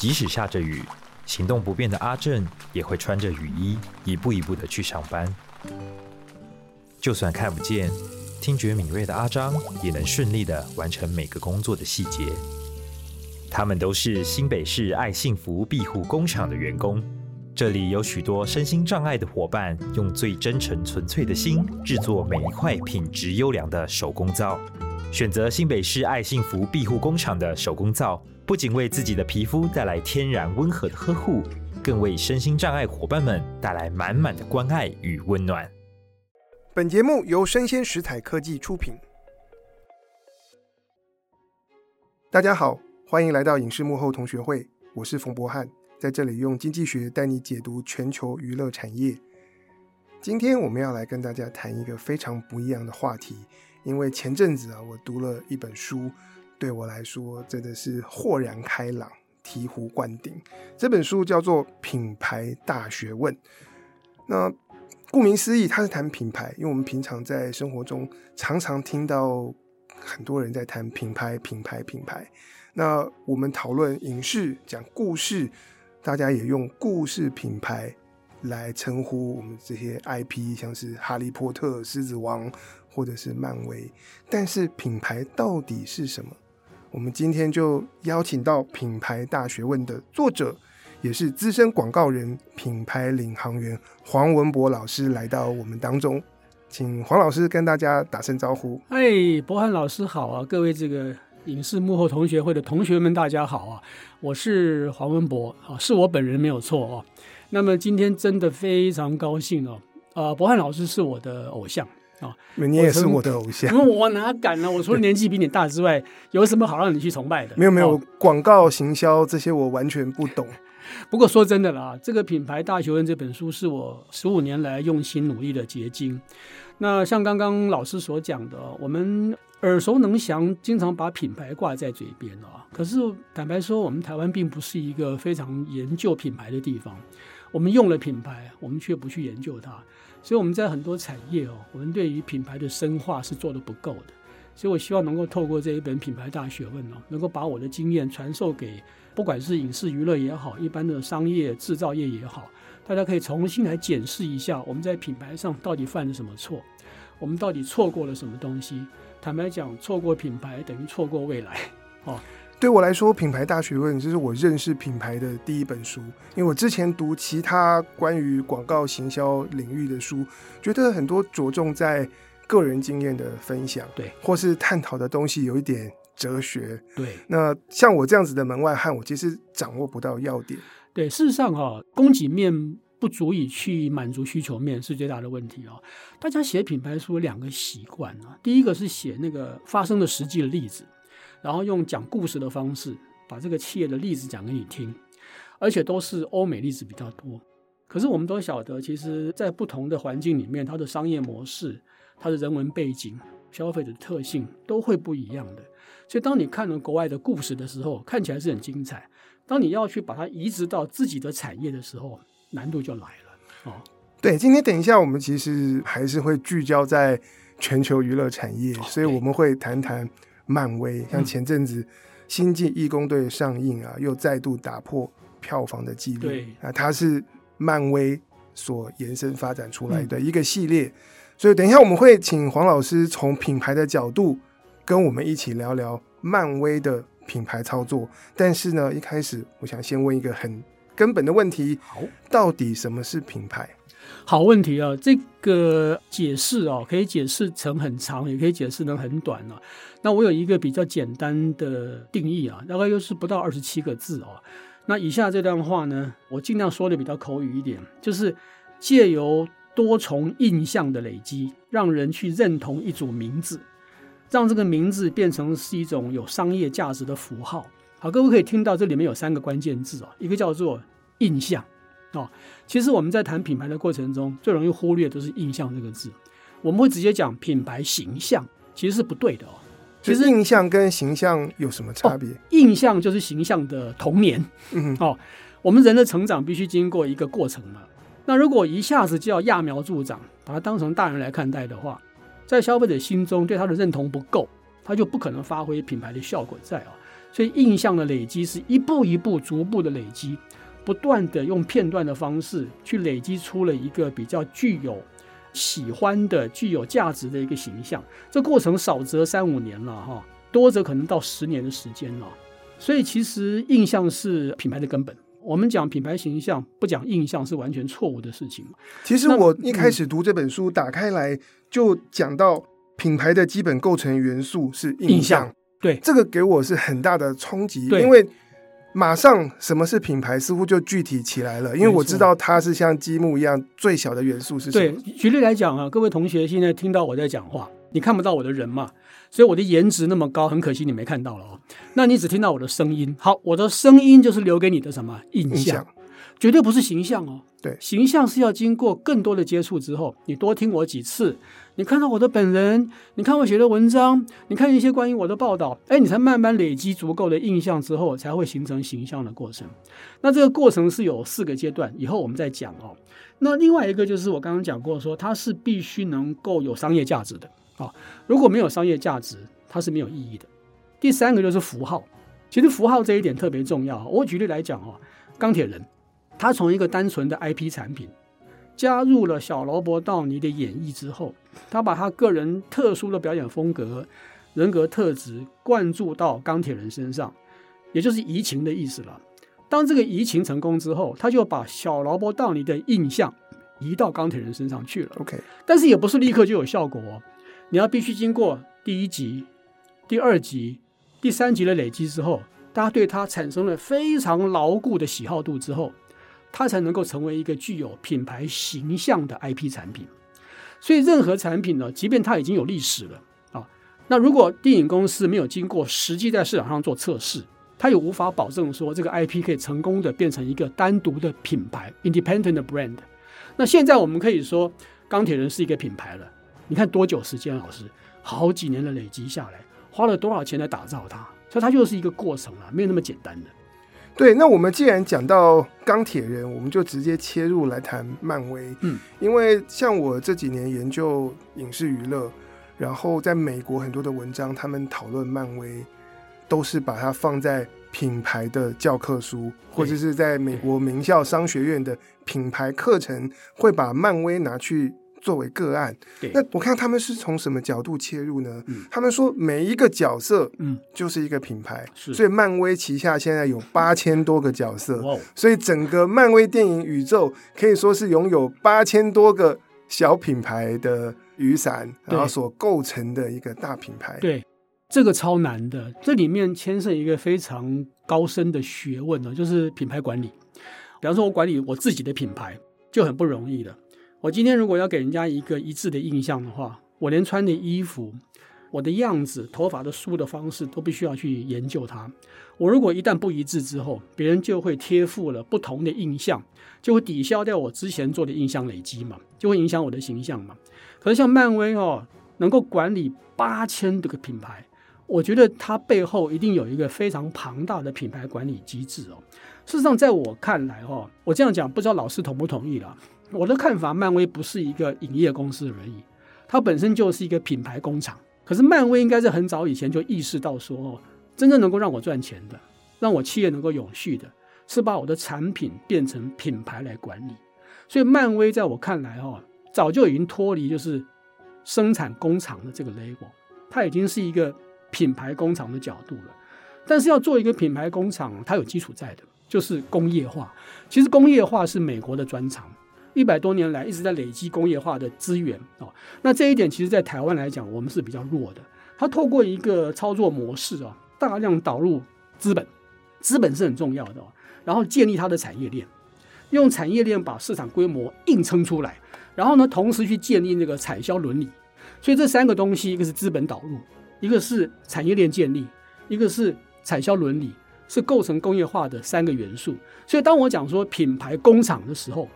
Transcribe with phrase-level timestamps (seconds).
[0.00, 0.82] 即使下着雨，
[1.26, 5.30] 行动不便的阿正也会穿着雨衣，一步一步的去上班。
[6.98, 7.90] 就算看不见，
[8.40, 9.52] 听觉敏锐的阿张
[9.82, 12.24] 也能顺利的完成每个工作的细节。
[13.50, 17.02] 他们都是新北市爱幸福庇护工厂的员工，
[17.54, 24.58] 这里有许多身心障碍的伙伴，用最真诚纯粹的心制作每一块品质优良的手工皂。
[25.12, 31.40] 选择新北市爱幸福庇护工厂的手工皂，不仅为自己的皮肤带来天然温和的呵护，
[31.84, 35.70] 更为身心障碍伙伴们带来满满的关爱与温暖。
[36.74, 38.94] 本节目由生鲜食材科技出品。
[42.28, 42.80] 大家好。
[43.08, 45.70] 欢迎来到影视幕后同学会，我是冯博翰，
[46.00, 49.16] 在这里用经济学带你解读全球娱乐产业。
[50.20, 53.36] 今天我们要来跟大家谈一个非常不一样的话题，
[53.84, 56.10] 因为前阵子啊，我读了一本书，
[56.60, 59.10] 对我来说真的是豁然开朗、
[59.42, 60.38] 醍醐灌顶。
[60.76, 63.34] 这本书叫做《品牌大学问》。
[64.26, 64.52] 那
[65.10, 69.52] 顾名思义，它是谈品牌，因为我们平常在生活中常常听到
[69.98, 72.30] 很多人在谈品牌、品牌、品牌。
[72.74, 75.50] 那我们讨论影视讲故事，
[76.02, 77.96] 大家也用故事品牌
[78.42, 82.52] 来称呼我们这些 IP，像是哈利波特、狮子王
[82.90, 83.90] 或者是漫威。
[84.28, 86.30] 但是品牌到底是什么？
[86.92, 90.54] 我们今天就邀请到《品牌大学问》的作者，
[91.02, 96.20] 也是资深广告人、品牌领航员黄文博老师来到我们当中，
[96.68, 98.80] 请黄老师跟大家打声招呼。
[98.88, 101.14] 哎，博翰老师好啊，各位这个。
[101.46, 103.80] 影视幕后同学会的同学们，大家好啊！
[104.20, 107.04] 我是黄文博啊，是我本人没有错哦。
[107.48, 109.80] 那么今天真的非常高兴哦，
[110.12, 111.88] 呃，博翰老师是我的偶像
[112.20, 113.76] 啊，你也是我的偶像。
[113.76, 114.70] 我， 我哪敢呢？
[114.70, 117.54] 我除了年纪比你大之外，有什么好让你去崇拜的？
[117.56, 120.46] 没有没有，广告行销这些我完全不懂。
[121.08, 126.20] 不过说真的啦，这个品牌大学问这本书是我十五年来用心努力的结晶。
[126.78, 132.66] 那像刚刚老师所讲的，我们耳熟能详，经常把品牌挂在嘴边啊。
[132.72, 132.96] 可是
[133.34, 136.96] 坦白说，我们台湾并不是一个非常研究品牌的地方。
[137.52, 139.72] 我们用了品牌，我们却不去研究它。
[140.22, 144.12] 所以我们在很多产业哦，我们对于品牌的深化是做得不够的。
[144.54, 148.82] 所以我希望能够透过这一本品牌大学问哦，能够把我的经验传授给
[149.14, 152.50] 不管是影视娱乐也好，一般的商业制造业也好。
[152.86, 156.60] 大家可以重新来检视一下，我们在品牌上到底犯了什么错，
[157.18, 158.84] 我们到底错过了什么东西？
[159.22, 161.58] 坦白讲，错过品牌等于错过未来。
[162.04, 162.18] 哦，
[162.60, 166.02] 对我来说，《品牌大学问》这是我认识品牌的第一本书。
[166.36, 170.26] 因为我之前读其他关于广告行销领域的书，
[170.60, 172.06] 觉得很多着重在
[172.46, 177.16] 个人经验的分享，对，或是探讨的东西有一点哲学，对。
[177.28, 180.60] 那像我这样子的门外汉，我其实掌握不到要点。
[180.92, 182.52] 对，事实上哈、哦，供给面
[182.98, 185.82] 不足以去满足需求面是最大的问题啊、哦。
[186.20, 190.84] 大家写品牌书有两个习惯啊，第一个是写那个发生的实际的例子，
[191.42, 192.96] 然后用讲故事的方式
[193.28, 194.94] 把这个企业的例子讲给你听，
[195.58, 197.40] 而且都是欧美例子比较多。
[197.86, 201.80] 可是我们都晓得，其实在不同的环境里面，它的商业模式、
[202.18, 203.18] 它的人文背景、
[203.50, 205.62] 消费者的特性都会不一样的。
[206.06, 209.08] 所以当你看了国外的故事的时候，看起来是很精彩。
[209.46, 213.38] 当你要去把它移植到自己的产业的时候，难度就来了。
[213.64, 213.72] 哦，
[214.20, 217.20] 对，今天等一下，我们其实还是会聚焦在
[217.58, 220.08] 全球娱乐产业，哦、所以我们会谈谈
[220.50, 221.06] 漫威。
[221.10, 221.82] 像前阵子
[222.26, 226.22] 《星际义工队》上映啊，又再度打破票房的记录。
[226.22, 227.22] 对啊，它是
[227.56, 228.20] 漫威
[228.54, 230.86] 所延伸发展出来的一个系列。
[230.86, 230.92] 嗯、
[231.38, 234.38] 所以等一下我们会请黄老师从品牌的角度
[234.84, 237.04] 跟我们一起聊聊漫威的。
[237.26, 240.60] 品牌操作，但是呢，一开始我想先问一个很
[240.96, 243.70] 根本的问题：好，到底什么是品牌？
[244.30, 244.94] 好问题啊！
[244.94, 249.60] 这个解释哦，可以解释成很长，也可以解释成很短哦。
[250.02, 254.40] 那我有一个比较简单的定义啊，大概又是不到二十七个字哦。
[254.86, 258.32] 那以下这段话呢，我尽量说的比较口语一点，就是
[258.78, 263.60] 借由多重印象的累积，让人去认同一组名字。
[264.30, 267.66] 让这个名字变成是一种有商业价值的符号。
[267.98, 270.80] 好，各位可以听到这里面有三个关键字哦，一个叫做
[271.18, 271.64] 印象
[272.12, 272.28] 哦。
[272.66, 276.10] 其实我们在谈品牌的过程中，最容易忽略的是印象这个字。
[276.62, 279.50] 我们会直接讲品牌形象，其实是不对的哦。
[280.02, 282.30] 其实印象跟形象有什么差别？
[282.30, 284.42] 哦，印象就是形象的童年。
[284.72, 285.18] 嗯，哦，
[285.62, 287.82] 我们人的成长必须经过一个过程嘛。
[288.24, 292.00] 那如果一下子就要揠苗助长，把它当成大人来看待的话，
[292.46, 294.48] 在消费者心中对他的认同不够，
[294.84, 296.92] 他就不可能发挥品牌的效果在啊。
[297.32, 300.36] 所以印象的累积是一步一步、逐步的累积，
[300.84, 305.00] 不断的用片段的方式去累积出了一个比较具有
[305.52, 308.02] 喜欢的、具有价值的一个形象。
[308.30, 312.28] 这过程少则三五年了哈，多则可能到十年的时间了。
[312.78, 315.14] 所以其实印象是品牌的根本。
[315.42, 318.64] 我们讲品牌形象，不讲印象是完全错误的事情。
[319.04, 321.38] 其实我一开始读这本书，打开来
[321.70, 322.62] 就讲到
[322.96, 325.16] 品牌的基本构成元素是印象。
[325.16, 328.22] 印象对，这个给我是很大的冲击，因为
[328.92, 331.76] 马上什么是品牌似乎就具体起来了。
[331.76, 335.00] 因为我知道它是像积木一样最小的元素是什么。
[335.02, 338.90] 对，举例来讲啊，各位同学现在听到我在讲话，你看不到我的人嘛？
[339.30, 341.60] 所以我的颜值那么高，很可惜你没看到了哦。
[341.94, 343.14] 那你只听到我的声音。
[343.18, 345.56] 好，我的声音就是留给你的什么印象？
[345.56, 345.86] 印象
[346.40, 347.42] 绝对不是形象哦。
[347.62, 351.36] 对，形象是要经过更多的接触之后，你多听我几次，
[351.76, 359.66] 你看到我的本人，你看我写的文章，你看一些关于我的报道，哎，你才慢慢累积足够的印象之后，才会形成形象的过程。
[360.20, 362.94] 那这个过程是有四个阶段，以后我们再讲哦。
[363.38, 367.50] 那另外一个就是我刚刚讲过说，它是必须能够有商业价值的。
[367.78, 367.94] 啊，
[368.26, 370.44] 如果没有商业价值，它是没有意义的。
[371.00, 372.04] 第三个就是符号，
[372.50, 374.06] 其实符号这一点特别重要。
[374.06, 375.00] 我举例来讲哦，
[375.38, 375.82] 钢铁人，
[376.36, 378.06] 他从一个单纯的 IP 产品，
[378.76, 381.34] 加入了小罗伯道尼的演绎之后，
[381.70, 384.06] 他把他个人特殊的表演风格、
[384.54, 387.32] 人格特质灌注到钢铁人身上，
[387.92, 389.20] 也就是移情的意思了。
[389.68, 393.32] 当这个移情成功之后，他就把小罗伯道尼的印象
[393.78, 395.10] 移到钢铁人身上去了。
[395.18, 397.22] OK，但是也不是立刻就有效果哦。
[397.68, 399.44] 你要必须经过第一集、
[400.08, 400.80] 第二集、
[401.20, 405.92] 第三集的累积之后，大家对他产生了非常牢固的喜好度之后，
[406.52, 410.06] 它才能够成为一个具有品牌形象的 IP 产品。
[410.80, 413.20] 所以，任何产品呢，即便它已经有历史了
[413.52, 413.68] 啊，
[414.08, 417.44] 那如果电影公司没有经过实际在市场上做测试，
[417.78, 422.96] 它也无法保证说这个 IP 可以成功的变成一个单独的品牌 （independent brand）。
[423.56, 424.72] 那现在我们可以说，
[425.08, 426.26] 钢铁人是一个品牌了。
[426.68, 427.84] 你看多久时间，老师，
[428.22, 429.60] 好几年的累积下来，
[429.90, 431.18] 花了多少钱来打造它？
[431.48, 433.48] 所以它就是一个过程啊，没有那么简单的。
[434.16, 438.74] 对，那我们既然讲到钢铁人，我们就直接切入来谈漫威。
[438.80, 442.30] 嗯，因为像我这几年研究影视娱乐，
[442.76, 445.84] 然后在美国很多的文章，他们讨论漫威，
[446.48, 451.96] 都是把它放在品牌的教科书，或者是在美国名校商学院的
[452.26, 454.92] 品牌课程，会把漫威拿去。
[455.20, 458.62] 作为个案，对那我看他们是从什么角度切入呢？
[458.66, 469.58] 嗯、他们说每一个角色，嗯，就是一个品牌，嗯、所以漫威旗下现在有八千多个角色，哦、所以整个漫威电影宇宙可以说是拥有八千多个
[469.88, 474.18] 小品牌的雨伞，对然后所构成的一个大品牌。
[474.20, 474.44] 对，
[474.88, 480.30] 这个超难的，这里面牵涉一个非常高深的学问呢，就是品牌管理。
[481.00, 482.58] 比方说，我管理我自己的品牌
[482.90, 483.74] 就很不容易的。
[484.22, 488.12] 我今天如果要给人家一个一致的印象的话，我连穿的衣服、
[488.70, 492.10] 我的样子、头发的梳的方式都必须要去研究它。
[492.58, 496.42] 我如果一旦不一致之后，别人就会贴附了不同的印象，
[496.82, 500.54] 就会抵消掉我之前做的印象累积嘛，就会影响我的形象嘛。
[500.98, 502.06] 可是像漫威哦，
[502.36, 504.66] 能够管理八千多个品牌，
[505.06, 509.16] 我觉得它背后一定有一个非常庞大的品牌管理机制哦。
[509.64, 512.94] 事实上，在我看来哈，我这样讲不知道老师同不同意了。
[513.32, 515.94] 我的看法，漫威不是一个影业公司而已，
[516.48, 518.18] 它本身就是一个品牌工厂。
[518.44, 521.00] 可是漫威应该是很早以前就意识到说，哦，
[521.36, 522.58] 真正能够让我赚钱的，
[522.98, 524.28] 让我企业能够永续的，
[524.66, 527.32] 是把我的产品变成品牌来管理。
[527.88, 529.40] 所以漫威在我看来，哦，
[529.72, 531.04] 早就已经脱离就是
[531.64, 533.28] 生产工厂的这个 label，
[533.70, 534.52] 它已经是一个
[534.90, 536.36] 品牌工厂的角度了。
[536.86, 540.52] 但是要做一个品牌工厂，它有基础在的，就是工业化。
[540.88, 542.64] 其实工业化是美国的专长。
[543.14, 545.88] 一百多年来一直在累积工业化的资源啊，
[546.22, 548.60] 那这一点其实，在台湾来讲，我们是比较弱的。
[548.98, 552.02] 它透过一个操作模式啊，大量导入
[552.38, 552.66] 资本，
[553.20, 554.22] 资本是很重要的。
[554.64, 555.86] 然后建立它的产业链，
[556.50, 558.98] 用产业链把市场规模硬撑出来，
[559.34, 561.48] 然后呢，同时去建立那个产销伦理。
[562.02, 563.78] 所以这三个东西，一个是资本导入，
[564.20, 565.66] 一个是产业链建立，
[566.08, 567.52] 一个是产销伦理，
[567.88, 569.74] 是构成工业化的三个元素。
[570.06, 572.28] 所以当我讲说品牌工厂的时候，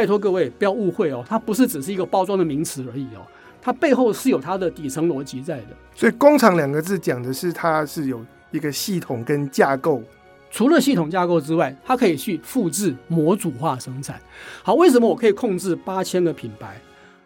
[0.00, 3.20] 拜托各位不要误会哦，它不是只是一个包装的名词而已哦，
[3.60, 5.76] 它背后是有它的底层逻辑在的。
[5.94, 10.02] 所以“工厂”两个字讲的是它是有一个系统跟架构。
[10.50, 14.18] 除了系统架构之外，它可以去复制模组化生产。
[14.62, 16.80] 好，为什么我可以控制八千个品牌？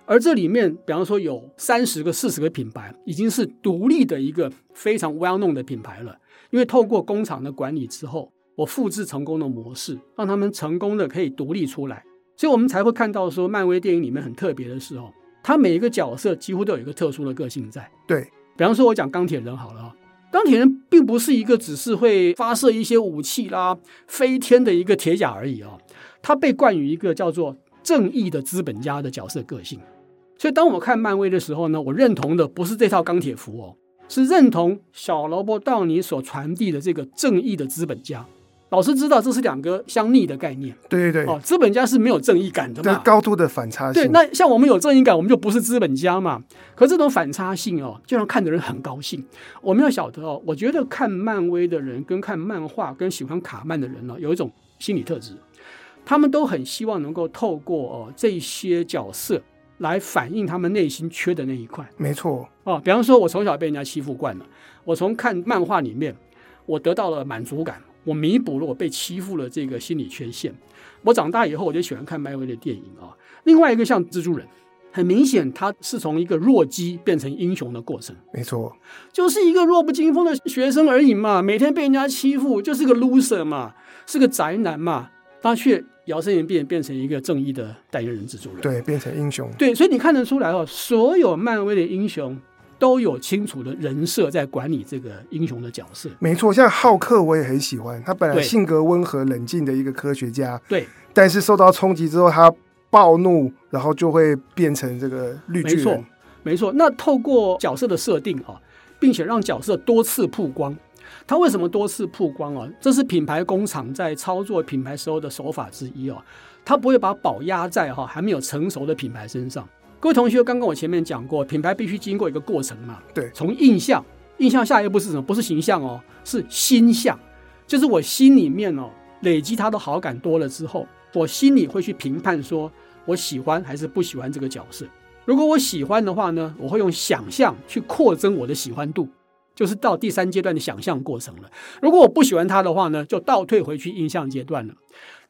[0.04, 6.18] 而这里面，比方说有三十个、四十个品牌，已经是独立的一个非常 well known 的品牌了。
[6.50, 12.02] 因为透过工厂的管理之后，我复制成功的模式，让他们成功的可以独立出来，
[12.36, 15.12] 所以我们才会看到说，漫威电影里面很特别的是哦，
[15.42, 17.88] 他每一个角色几乎都有一个特殊的个性在。
[18.06, 18.22] 对，
[18.56, 19.94] 比方说，我讲钢铁人好了，
[20.32, 25.78] 钢铁人并不是一个只是会发射一些武器啦、飞天的一个铁甲而已啊，
[26.20, 29.78] 他被冠以一个叫做正义的资本家的角色个性。
[30.36, 33.76] 所以当我看漫威的时候呢，我认同的不是这套钢铁服哦，
[34.08, 38.26] 是认同小罗伯·道尼所传递的这个正义的资本家。
[38.74, 44.02] 老师知道这是两个相逆的概念，对对对，哦，资本家是没有正义感的嘛，高度的反差性。
[44.02, 46.42] 对，那像我们有正义感，我们就不是资本家嘛。
[46.74, 49.24] 可这种反差性哦，就让看的人很高兴。
[49.62, 54.50] 我们要晓得哦，我觉得看漫威的人跟看漫画跟喜欢卡漫的人呢，有一种
[54.80, 55.34] 心理特质，
[56.04, 59.40] 他们都很希望能够透过哦这些角色
[59.78, 61.88] 来反映他们内心缺的那一块。
[61.96, 64.44] 没错哦，比方说，我从小被人家欺负惯了，
[64.82, 66.12] 我从看漫画里面，
[66.66, 67.80] 我得到了满足感。
[68.04, 70.54] 我弥补了我被欺负了这个心理缺陷。
[71.02, 73.16] 我长大以后，我就喜欢看漫威的电影啊。
[73.44, 74.46] 另外一个像蜘蛛人，
[74.90, 78.14] 很明显他是从一个弱鸡变成英雄的过程。
[78.32, 78.74] 没错，
[79.12, 83.74] 就是一个弱不禁风的学生而已嘛，每天被人家欺负，就是个 loser 嘛，
[84.06, 85.10] 是个宅男嘛。
[85.42, 89.50] 他却摇身一变变成一个正义的代言人蜘蛛人，对，变成英雄。
[89.58, 92.34] 对，所以你看得出来哦，所有漫威的英雄。
[92.78, 96.08] 都有清楚的人设在管理这个英雄的角色。
[96.18, 102.52] 没错，像浩克我也很喜欢，他本来性格温和冷静的一个科学家，对，但是受到冲击之后，他
[102.90, 105.78] 暴怒，然后就会变成这个绿巨人。
[105.78, 106.04] 没错，
[106.42, 106.72] 没错。
[106.74, 108.60] 那透过角色的设定啊，
[108.98, 110.76] 并且让角色多次曝光，
[111.26, 112.68] 他为什么多次曝光啊？
[112.80, 116.22] 这是品牌工厂在操作品牌时候的手法之一哦。
[116.64, 119.68] 他不会把宝压在哈还没有成熟的品牌身上。
[120.04, 122.98] 各位同学，刚刚我前面讲过，品牌必须经过一个过程嘛。
[123.14, 124.04] 对，从印象，
[124.36, 125.22] 印象下一步是什么？
[125.22, 127.18] 不是形象哦，是心象，
[127.66, 128.90] 就是我心里面哦
[129.22, 132.70] 累积他的好感多了之后，我心里会去评判说，
[133.06, 134.84] 我喜欢还是不喜欢这个角色。
[135.24, 139.08] 如果我喜欢的话呢，我会用想象去扩增我的喜欢度，
[139.54, 141.50] 就是到第三阶段的想象过程了。
[141.80, 144.74] 如果我不喜欢他的话呢，就倒退回去印象阶段了。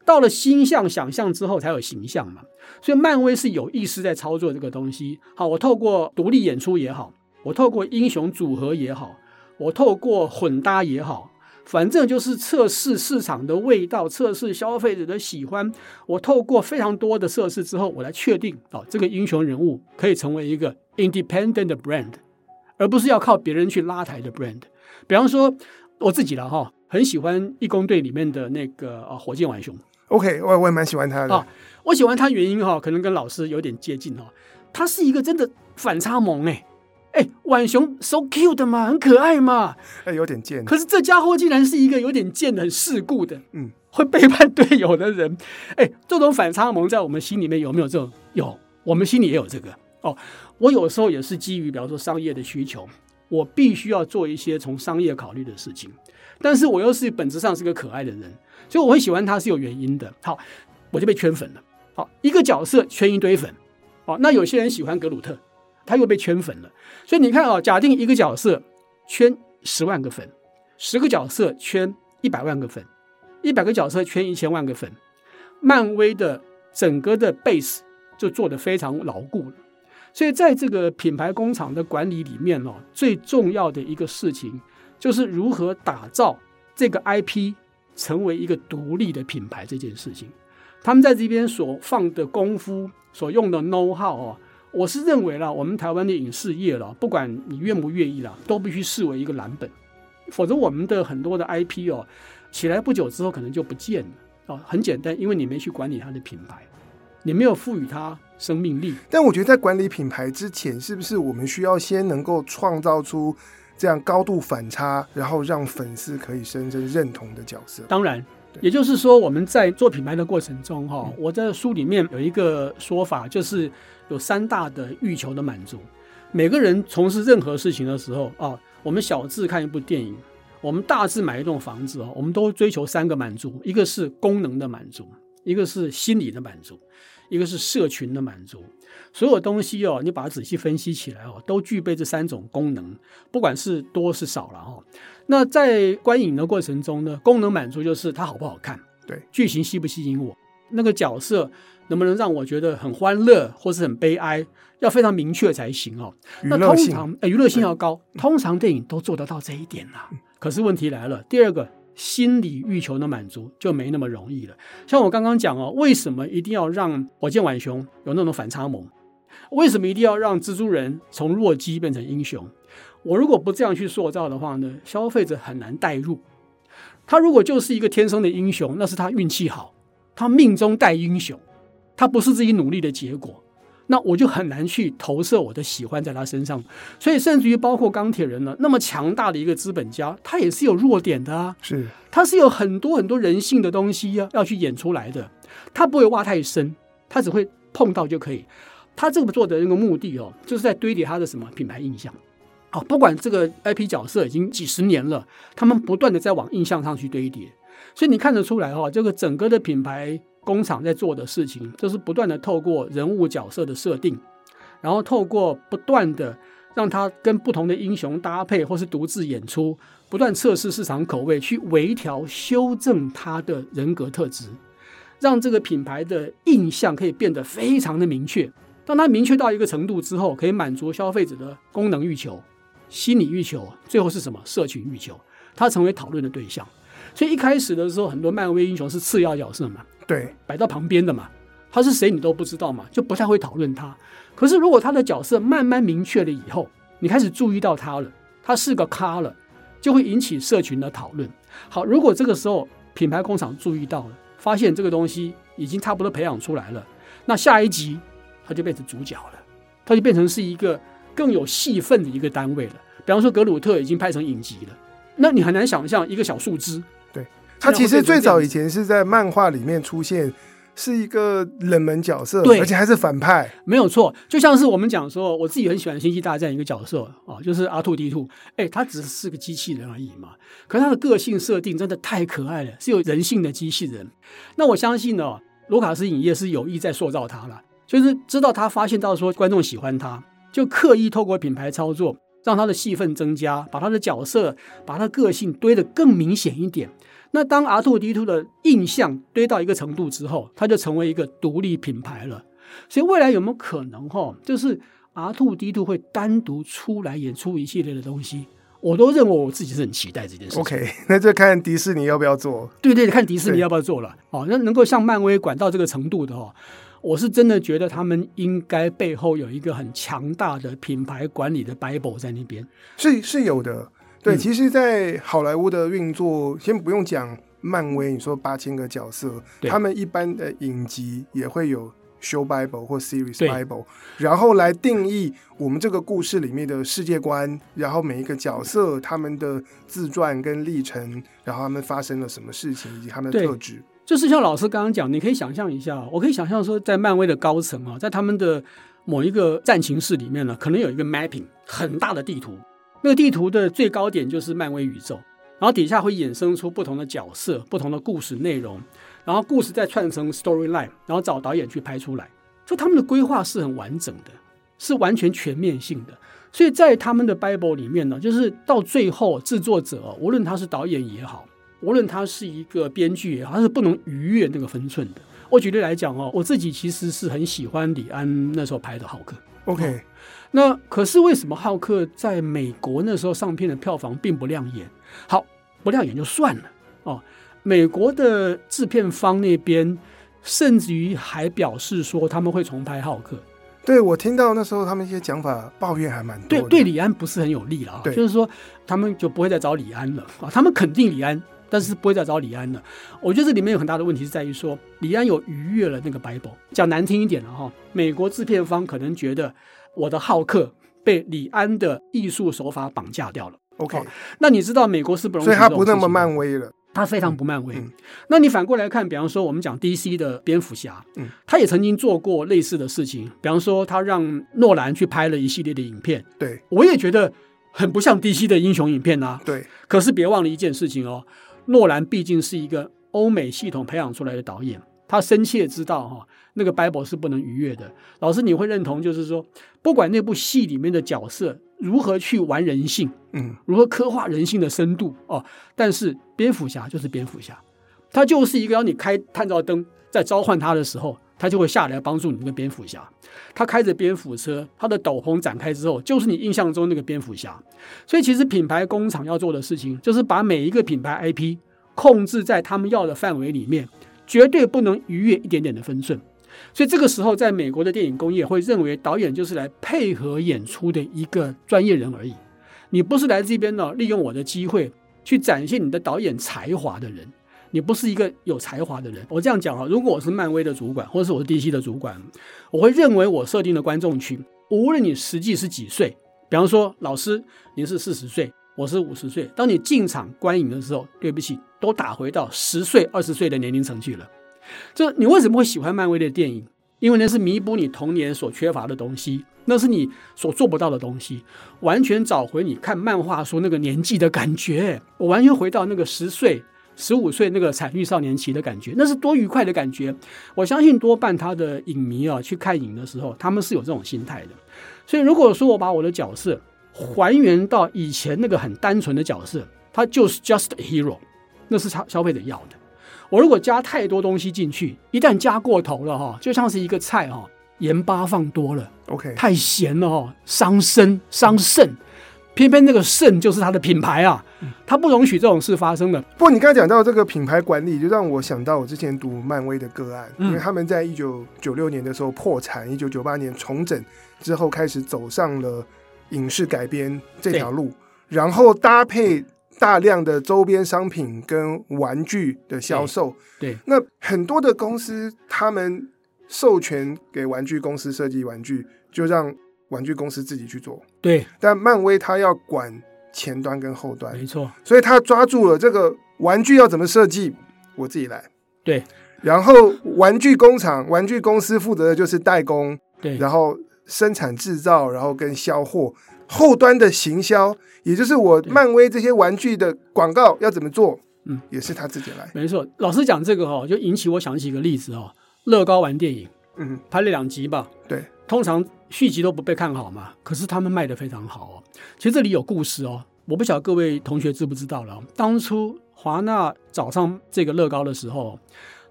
[0.04, 2.42] 到了心象想象之后，才有形象嘛。
[2.80, 5.18] 所以漫威是有意识在操作这个东西。
[5.34, 9.16] 好，我透过独立演出也好，我透过英雄组合也好，
[9.58, 11.30] 我透过混搭也好，
[11.64, 15.70] 反正就是测试市场的味道，测试消费者的喜欢。
[16.06, 22.12] 我透过非常多的测试之后，我来确定哦，这个英雄人物可以成为一个 independent brand，
[22.76, 24.62] 而不是要靠别人去拉抬的 brand。
[25.06, 25.54] 比方说
[26.00, 29.76] 我自己了哈，很喜欢义工队里面的那个啊火箭浣熊。
[30.14, 31.35] OK，我我也蛮喜欢他的。
[31.35, 31.44] 哦，
[31.83, 34.25] 我喜欢他原因哈，可能跟老师有点接近哈。
[34.73, 36.64] 他是一个真的反差萌哎
[37.14, 39.75] 哎，浣熊 so cute 的嘛，很可爱嘛。
[40.04, 40.64] 哎，有点贱。
[40.64, 45.37] 可是这家伙竟然是一个有点贱的、很世故的，嗯，会背叛队友的人。
[45.75, 48.12] 哎，这种反差萌在我们心里面有没有这种？
[48.35, 49.75] 有，我们心里也有这个。
[50.02, 50.16] 哦，
[50.59, 52.88] 我有时候也是基于比方说商业的需求，
[53.28, 55.90] 我必须要做一些从商业考虑的事情，
[56.40, 58.33] 但是我又是本质上是个可爱的人。
[58.68, 60.12] 所以我会喜欢他是有原因的。
[60.23, 60.38] 好，
[60.90, 61.62] 我就被圈粉了。
[61.94, 63.54] 好，一个角色圈一堆粉。
[64.04, 65.38] 好，那有些人喜欢格鲁特，
[65.87, 66.71] 他又被圈粉了。
[67.06, 68.62] 所以你看啊，假定一个角色
[69.06, 70.28] 圈十万个粉，
[70.76, 72.85] 十个角色圈一百万个粉，
[73.42, 74.90] 一百个角色圈一千万个粉，
[75.61, 76.42] 漫威的
[76.73, 77.80] 整个的 base
[78.18, 79.54] 就做得非常牢固了。
[80.12, 84.61] 所以在这个品牌工厂的管理里面哦，最重要的一个事情
[84.99, 86.38] 就是如何打造
[86.75, 87.54] 这个 IP。
[87.97, 90.29] 成为一个独立的品牌这件事情，
[90.83, 94.37] 他们在这边所放的功夫、所用的 know how 哦，
[94.73, 99.71] 我是认为啦，我们台湾的影视业了，不管你愿不愿意啦，都必须视为一个蓝本，
[100.33, 102.07] 否则我们的很多的 IP 哦，
[102.51, 104.09] 起来不久之后可能就不见了
[104.47, 104.61] 哦。
[104.65, 106.67] 很简单，因为你没去管理它的品牌，
[107.23, 108.95] 你没有赋予它生命力。
[109.09, 113.37] 但我觉得在管理品牌之前，是不是我们需要先能够创造出？
[113.76, 117.83] 这样高度反差，然后让粉丝可以深深认同的角色。
[117.88, 118.25] 当然，
[118.61, 123.71] 也就是说，我们在做品牌的过程中，哈，我在书里面有一个说法，就是
[124.09, 125.78] 有三大的欲求的满足。
[126.31, 130.16] 每个人从事任何事情的时候，啊，我们小至看一部电影，
[130.61, 135.07] 我们大至买一栋房子，哦，我们都追求三个满足：一个是功能的满足，
[135.43, 136.78] 一个是心理的满足。
[137.28, 138.62] 一个是社群的满足，
[139.12, 142.97] 所有东西哦，你把它仔细分析起来哦，都具备这三种功能，
[143.31, 144.83] 不管是多是少了哦。
[145.26, 150.37] 那在观影的过程中呢，功能满足就是它好不好看，对，剧情吸不吸引我，
[150.71, 151.50] 那个角色
[151.88, 154.47] 能不能让我觉得很欢乐或是很悲哀，
[154.81, 156.14] 要非常明确才行哦。
[156.43, 160.11] 那通常，娱乐性要高，通常电影都做得到这一点了。
[160.38, 164.57] 可是问题来了，第二个心理欲求的满足就没那么容易了。
[164.87, 168.87] 像我刚刚讲哦，为什么一定要让火箭浣熊有那种反差萌？
[169.51, 172.49] 为什么一定要让蜘蛛人从弱鸡变成英雄？
[173.03, 176.19] 我如果不这样去塑造的话呢，消费者很难代入。
[177.07, 179.75] 他如果就是一个天生的英雄，那是他运气好，
[180.17, 181.39] 他命中带英雄，
[181.97, 183.44] 他不是自己努力的结果。
[183.88, 186.62] 那我就很难去投射我的喜欢在他身上，
[186.99, 195.31] 所以甚至于包括钢铁人呢，那么强大的一个资本家，他也是有弱点的啊，是，他是有很多很多人性的东西要要去演出来的，
[195.75, 196.75] 他不会挖太深，
[197.09, 198.45] 他只会碰到就可以。
[198.97, 202.14] 他这个做的那个目的哦，就是在堆叠他的什么品牌印象，
[202.71, 207.49] 好，不管这个 IP 角色已经几十年了，他们不断的在往印象上去堆叠，
[207.95, 210.19] 所以你看得出来哈，这个整个的品牌。
[210.45, 214.19] 工厂在做的事情，就是不断的透过人物角色的设定，
[214.81, 216.37] 然后透过不断的
[216.75, 219.77] 让他跟不同的英雄搭配，或是独自演出，
[220.11, 224.49] 不断测试市场口味，去微调修正他的人格特质，
[225.21, 228.53] 让这个品牌的印象可以变得非常的明确。
[228.85, 232.43] 当他明确到一个程度之后，可以满足消费者的功能欲求、
[232.91, 234.39] 心理欲求，最后是什么？
[234.45, 235.19] 社群欲求，
[235.57, 236.69] 他成为讨论的对象。
[237.14, 239.83] 所以一开始的时候，很多漫威英雄是次要角色嘛。
[240.06, 241.30] 对，摆到旁边的嘛，
[241.71, 243.97] 他是谁你都不知道嘛，就不太会讨论他。
[244.35, 246.68] 可是如果他的角色慢慢明确了以后，
[246.99, 248.11] 你开始注意到他了，
[248.42, 249.35] 他是个咖了，
[249.80, 251.28] 就会引起社群的讨论。
[251.68, 256.85] 好，如果这个时候品牌工厂注意到了，发现这个东西已经差不多培养出来了，
[257.25, 257.99] 那下一集
[258.44, 259.38] 他就变成主角了，
[259.87, 260.78] 他就变成是一个
[261.14, 262.75] 更有戏份的一个单位了。
[263.06, 264.76] 比方说格鲁特已经拍成影集了，
[265.16, 266.83] 那你很难想象一个小树枝。
[267.61, 270.32] 他其实最早以前是在漫画里面出现，
[270.75, 274.14] 是一个冷门角色，对，而且还是反派，没有错。
[274.28, 280.30] 就像是我们讲说，我自己很喜欢《星际大战》一个角色啊，就是阿兔 D 兔哎，他只是个机器人而已嘛，
[280.66, 284.06] 可是他的个性设定真的太可爱了，是有人性的机器人。
[284.56, 296.90] 那我相信呢，卢卡斯影业是有意在塑造他了，就是知道他发现到说观众喜欢他，就刻意透过品牌操作，让他的戏份增加，把他的角色，把他的个性堆得更明显一点。
[297.34, 302.44] 那当 R2-D2 的印象堆到一个程度之后，它就成为一个独立品牌了。
[302.88, 304.80] 所以未来有没有可能哈，就是
[305.14, 308.47] R2-D2 会单独出来演出一系列的东西？
[308.80, 310.60] 我都认为我自己是很期待这件事情。
[310.60, 312.70] OK， 那就看迪士尼要不要做。
[312.80, 314.14] 对对，看迪士尼要不要做了。
[314.30, 316.54] 哦，那能够像漫威管到这个程度的哦，
[317.00, 322.64] 我是真的觉得他们应该背后有一个很强大的品牌管理的 Bible 在那边。
[322.97, 323.88] 是是有的。
[324.25, 333.84] 对，其实，在好莱坞的运作，先不用讲漫威，你说八千个角色，他们一般的影集也会有 show bible 或 series bible，
[334.17, 343.82] 然后来定义我们这个故事里面的世界观，然后每一个角色他们的自传跟历程，然后他们发生了什么事情以及他们的特质。
[344.06, 348.63] 就是像老师刚刚讲，你可以想象一下，我可以想象说，在漫威的高层啊，在他们的
[349.04, 352.58] 某一个战情室里面呢，可能有一个 mapping 很大的地图。
[353.04, 355.17] 那个地图的最高点就是漫威宇宙，
[355.58, 358.80] 然后底下会衍生出不同的角色、不同的故事内容，
[359.26, 362.26] 然后故事再串成 storyline，然后找导演去拍出来。
[362.64, 364.30] 就他们的规划是很完整的，
[364.78, 366.14] 是完全全面性的。
[366.50, 371.45] 所以在他们的 Bible 里面呢，就是到最后制作者，无论他是导演也好，
[371.82, 375.21] 无论他是一个编剧也好，他是不能逾越那个分寸的。
[375.50, 379.36] 我举例来讲哦，我自己其实是很喜欢李安那时候拍的浩克。
[379.67, 380.00] OK。
[380.56, 384.88] 那可是为什么浩克在美国那时候上片的票房并不亮眼？
[385.26, 385.45] 好，
[385.82, 386.62] 不亮眼就算了
[387.02, 387.21] 哦。
[387.64, 389.99] 美国的制片方那边
[390.45, 393.36] 甚至于还表示说他们会重拍浩克。
[393.84, 396.49] 对，我听到那时候他们一些讲法抱怨还蛮多。
[396.49, 398.02] 对，对李安不是很有利了啊。
[398.04, 398.49] 就是说
[398.86, 400.49] 他们就不会再找李安了啊。
[400.49, 402.80] 他们肯定李安，但是不会再找李安了。
[403.21, 406.52] 我觉得这里面有很大的问题是在于说李安有逾越了那个 Bible。
[406.71, 409.52] 讲难听一点了哈，美国制片方可能觉得。
[409.97, 413.57] 我的好客被李安的艺术手法绑架掉了。
[413.78, 413.99] OK，
[414.39, 417.75] 那你知道美国是不容易，所以他不那么漫威了，他非常不漫威。
[418.28, 423.28] 那你反过来看，比方说我们讲 DC 的蝙蝠侠，嗯，他也曾经做过类似的事情。
[423.41, 426.25] 比方说，他让诺兰去拍了一系列的影片。
[426.39, 427.33] 对，我也觉得
[427.73, 429.41] 很不像 DC 的英雄影片啊。
[429.45, 431.26] 对，可是别忘了一件事情哦，
[431.67, 434.80] 诺兰毕竟是一个欧美系统培养出来的导演。
[435.09, 437.93] 他深切知道哈，那个 Bible 是不能逾越的。
[438.21, 439.45] 老师，你会认同，就是说，
[439.82, 447.60] 不管那部戏里面的角色如何去玩人性，嗯，如何刻画人性的深度哦，但是蝙蝠侠就是蝙蝠侠，
[448.10, 453.06] 他就是一个要你开探照灯在召唤他的时候，他就会下来帮助你那个蝙蝠侠。
[453.52, 457.60] 他开着蝙蝠车，他的斗篷展开之后，就是你印象中那个蝙蝠侠。
[458.06, 461.58] 所以其实品牌工厂要做的事情，就是把每一个品牌 IP
[461.97, 463.88] 控制在他们要的范围里面，
[464.26, 466.21] 绝对不能逾越一点点的分寸。
[466.73, 472.34] 所以这个时候，在美国的电影工业会认为，导演就是来配合演出的一个专业人而已。
[472.90, 474.93] 你不是来这边呢，利用我的机会
[475.25, 477.26] 去展现你的导演才华的人。
[477.71, 479.26] 你不是一个有才华的人。
[479.28, 482.17] 我这样讲啊，如果我是漫威的主管，或者是我是 DC 的主管，
[482.71, 484.38] 我会认为我设定的观众群，
[484.71, 486.17] 无论你实际是几岁，
[486.49, 487.43] 比方说老师，
[487.76, 494.25] 您是四十岁，我是五十岁，当你进场观影的时候，对不起，都打回到十岁、二十岁的年龄层去了。
[494.95, 496.65] 这你为什么会喜欢漫威的电影？
[497.00, 501.43] 因为那是弥补你童年所缺乏的东西，那是你所做不到的东西，
[501.81, 505.03] 完全找回你看漫画书那个年纪的感觉。
[505.19, 506.63] 我完全回到那个十岁、
[506.97, 510.15] 十五岁那个彩绿少年期的感觉，那是多愉快的感觉。
[510.55, 514.50] 我相信多半他的影迷啊去看影的时候，他们是有这种心态的。
[515.07, 516.59] 所以如果说我把我的角色
[516.91, 521.19] 还原到以前那个很单纯的角色，他就是 just a hero，
[521.69, 522.77] 那是消消费者要的。
[523.30, 527.45] 我如果加太多东西进去，一旦加过头了哈，就像是一个菜哈，
[527.78, 531.97] 盐巴放多了，OK，太咸了哈，伤身伤肾。
[532.54, 534.45] 偏偏那个肾就是它的品牌啊，
[534.87, 536.23] 它不容许这种事发生的。
[536.39, 544.00] 不过你刚才讲到这个品牌管理，就让我想到我之前读漫威的个案，因为他们在一九九六年的时候破产，一九九八年重整
[544.41, 545.84] 之后开始走上了
[546.30, 547.91] 影视改编这条路，
[548.28, 549.45] 然后搭配。
[549.78, 556.08] 大量的周边商品跟玩具的销售，对，那很多的公司他们
[556.49, 559.54] 授权给玩具公司设计玩具，就让
[559.89, 561.45] 玩具公司自己去做，对。
[561.58, 567.54] 但漫威它要管前端跟后端，没错，所以他抓住了这个玩具要怎么设计，
[567.97, 568.45] 我自己来，
[568.82, 569.02] 对。
[569.43, 576.15] 然后玩具工厂、玩具公司负责的就是代工，对，然后生产制造，然后跟销货。
[576.49, 582.50] 后端的行销，也就是我漫威这些玩具的广告要怎么做，嗯，也是他自己来。
[582.54, 585.33] 没错，老师讲这个哈，就引起我想起一个例子哦，
[585.65, 591.83] 乐高玩电影，嗯，拍了两集吧，对，通常续集都不被看好嘛，可是他们卖的非常好哦。
[592.19, 595.23] 其实这里有故事哦，我不晓得各位同学知不知道了。
[595.37, 598.59] 当初华纳找上这个乐高的时候，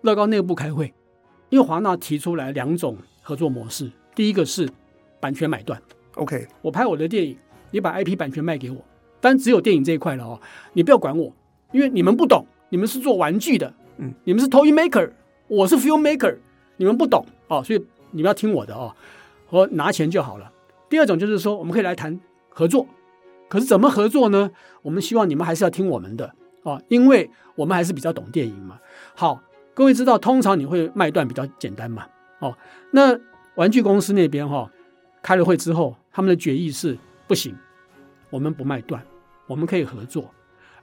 [0.02, 0.94] 乐高内部开会，
[1.50, 4.70] 因为华纳提出来两种合作模式，第一个是
[5.20, 5.82] 版权买断。
[6.16, 7.36] OK，我拍我的电影，
[7.72, 8.78] 你把 IP 版权卖给我，
[9.20, 10.40] 但只有电影这一块了哦，
[10.74, 11.34] 你不要管我，
[11.72, 15.10] 因为你们不懂，你们是做玩具的，嗯，你们是 toy maker，
[15.48, 16.38] 我是 film maker，
[16.78, 18.96] 你们不懂哦，所以你们要听我的哦，
[19.50, 20.52] 我拿钱就好了。
[20.88, 22.86] 第二种就是说，我们可以来谈合作，
[23.50, 24.52] 可是怎么合作呢？
[24.84, 28.80] 我们希望你们还是要听我们的哦，因为我们还是比较懂电影嘛。
[29.16, 29.42] 好，
[29.74, 32.06] 各位知道，通常你会卖断比较简单嘛，
[32.38, 32.56] 哦，
[32.92, 33.20] 那
[33.56, 34.70] 玩具公司那边哈、哦。
[35.24, 36.96] 开了会之后，他们的决议是
[37.28, 37.56] 不行，
[38.30, 39.04] 我们不卖断，
[39.48, 40.30] 我们可以合作，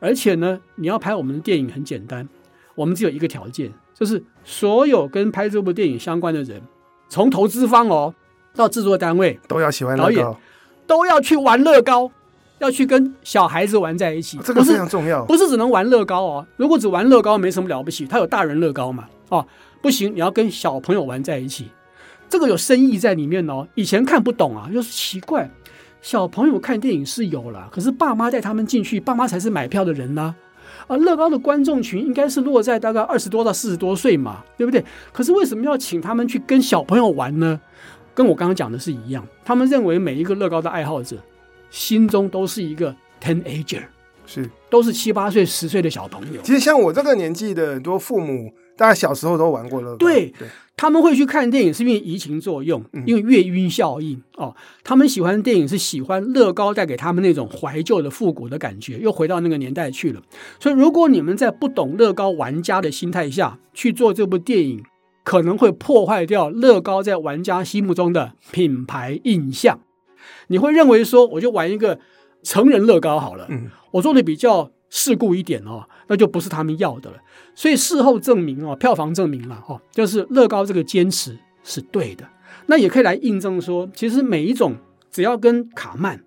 [0.01, 2.29] 而且呢，你要拍我们的电影很简单，
[2.75, 6.61] 我们只有一个条件，就是所有跟拍这部电影相关的人，
[7.09, 8.13] 从投资方哦
[8.57, 10.27] 到制作单位都要喜欢，导演
[10.89, 12.11] 都要去玩乐高，
[12.59, 19.47] 要去跟小孩子玩在一起，这个非常重要，不是，只能玩乐高哦，如果只玩乐高没什么了不起，他有大人乐高嘛，哦，
[19.81, 21.69] 不行，你要跟小朋友玩在一起。
[22.31, 25.51] 这个有深意在里面哦，以前看不懂啊，就是奇怪，
[26.01, 30.37] 小朋友看电影是有了，可是爸妈带他们进去，爸妈才是买票的人呢。
[30.87, 34.85] 啊，乐高的观众群应该是落在大概二十多到四十多岁嘛，对不对？
[35.13, 37.61] 可是为什么要请他们去跟小朋友玩呢？
[38.15, 41.17] 跟我刚刚讲的是一样，他们认为每一个乐高的爱好者
[41.69, 43.83] 心中都是一个 teenager，
[44.25, 46.41] 是都是七八岁、十岁的小朋友。
[46.43, 48.53] 其实像我这个年纪的很多父母。
[48.81, 54.57] 大家小时候都玩过乐高，对，对他们会去看电影是因为移情作用，因为月晕效应哦。
[54.83, 60.23] 他们喜欢电影是喜欢乐高带给他们那种怀旧的复古的感觉，又回到那个年代去了。
[60.59, 64.83] 所以，如果你们在不懂乐高玩家的心态下去做这部电影，
[65.25, 69.81] 可能会破坏掉乐高在玩家心目中的品牌印象。
[70.47, 72.01] 你会认为说，我就玩一个
[72.43, 73.47] 成人乐高好了，
[73.91, 74.71] 我做的比较。
[74.93, 77.19] 世故一点哦，那就不是他们要的了。
[77.61, 82.27] 所以事后证明哦，票房证明了哦，就是乐高这个坚持是对的。
[82.65, 84.75] 那也可以来印证说，其实每一种
[85.11, 86.25] 只要跟卡漫，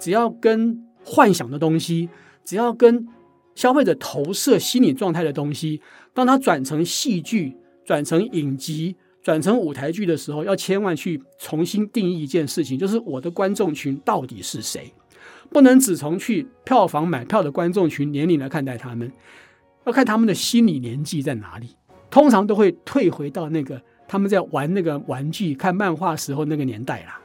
[0.00, 2.08] 只要跟幻想的东西，
[2.44, 3.06] 只要跟
[3.54, 5.80] 消费者投射心理状态的东西，
[6.12, 14.92] 当它转成戏剧、转成影集、转成舞台剧的时候，要千万去重新定义一件事情，就是我的观众群到底是谁。
[15.52, 19.12] 不能只从去票房买票的观众群年龄来看待他们，
[19.86, 21.76] 要看他们的心理年纪在哪里。
[22.10, 27.20] 通常都会退回到那个他们在玩那个玩具、看漫画时候那个年代啦。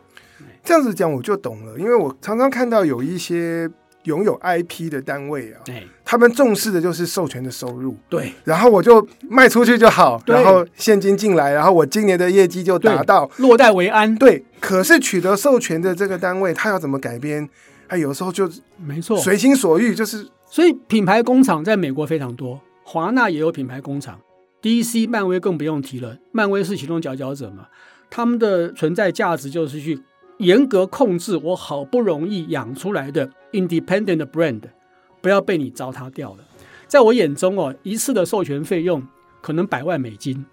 [0.63, 3.69] 这样子讲我就懂了，因为我常常看到有一些
[4.03, 7.95] 拥有 IP 的单位啊，哎，他们重视的就是授权的收入。
[8.09, 14.13] 对，然后我就卖出去就好，然后现金进来，然后我今年的业绩就达到，落袋为安。
[14.15, 17.47] 对，可是取得授权的这个单位，他要怎么改编？
[17.87, 24.19] 他有时候就没错，随心所欲，就是所以品牌工厂在美国非常多，华纳也有品牌工厂
[24.61, 27.67] ，DC、漫威更不用提了，漫威是其中佼佼者嘛，
[28.09, 30.01] 他们的存在价值就是去。
[30.39, 34.61] 严格控制我好不容易养出来的 independent brand，
[35.19, 36.45] 不要被你糟蹋掉了。
[36.87, 39.05] 在我眼中哦，一次的授权费用
[39.41, 40.45] 可能百万美金，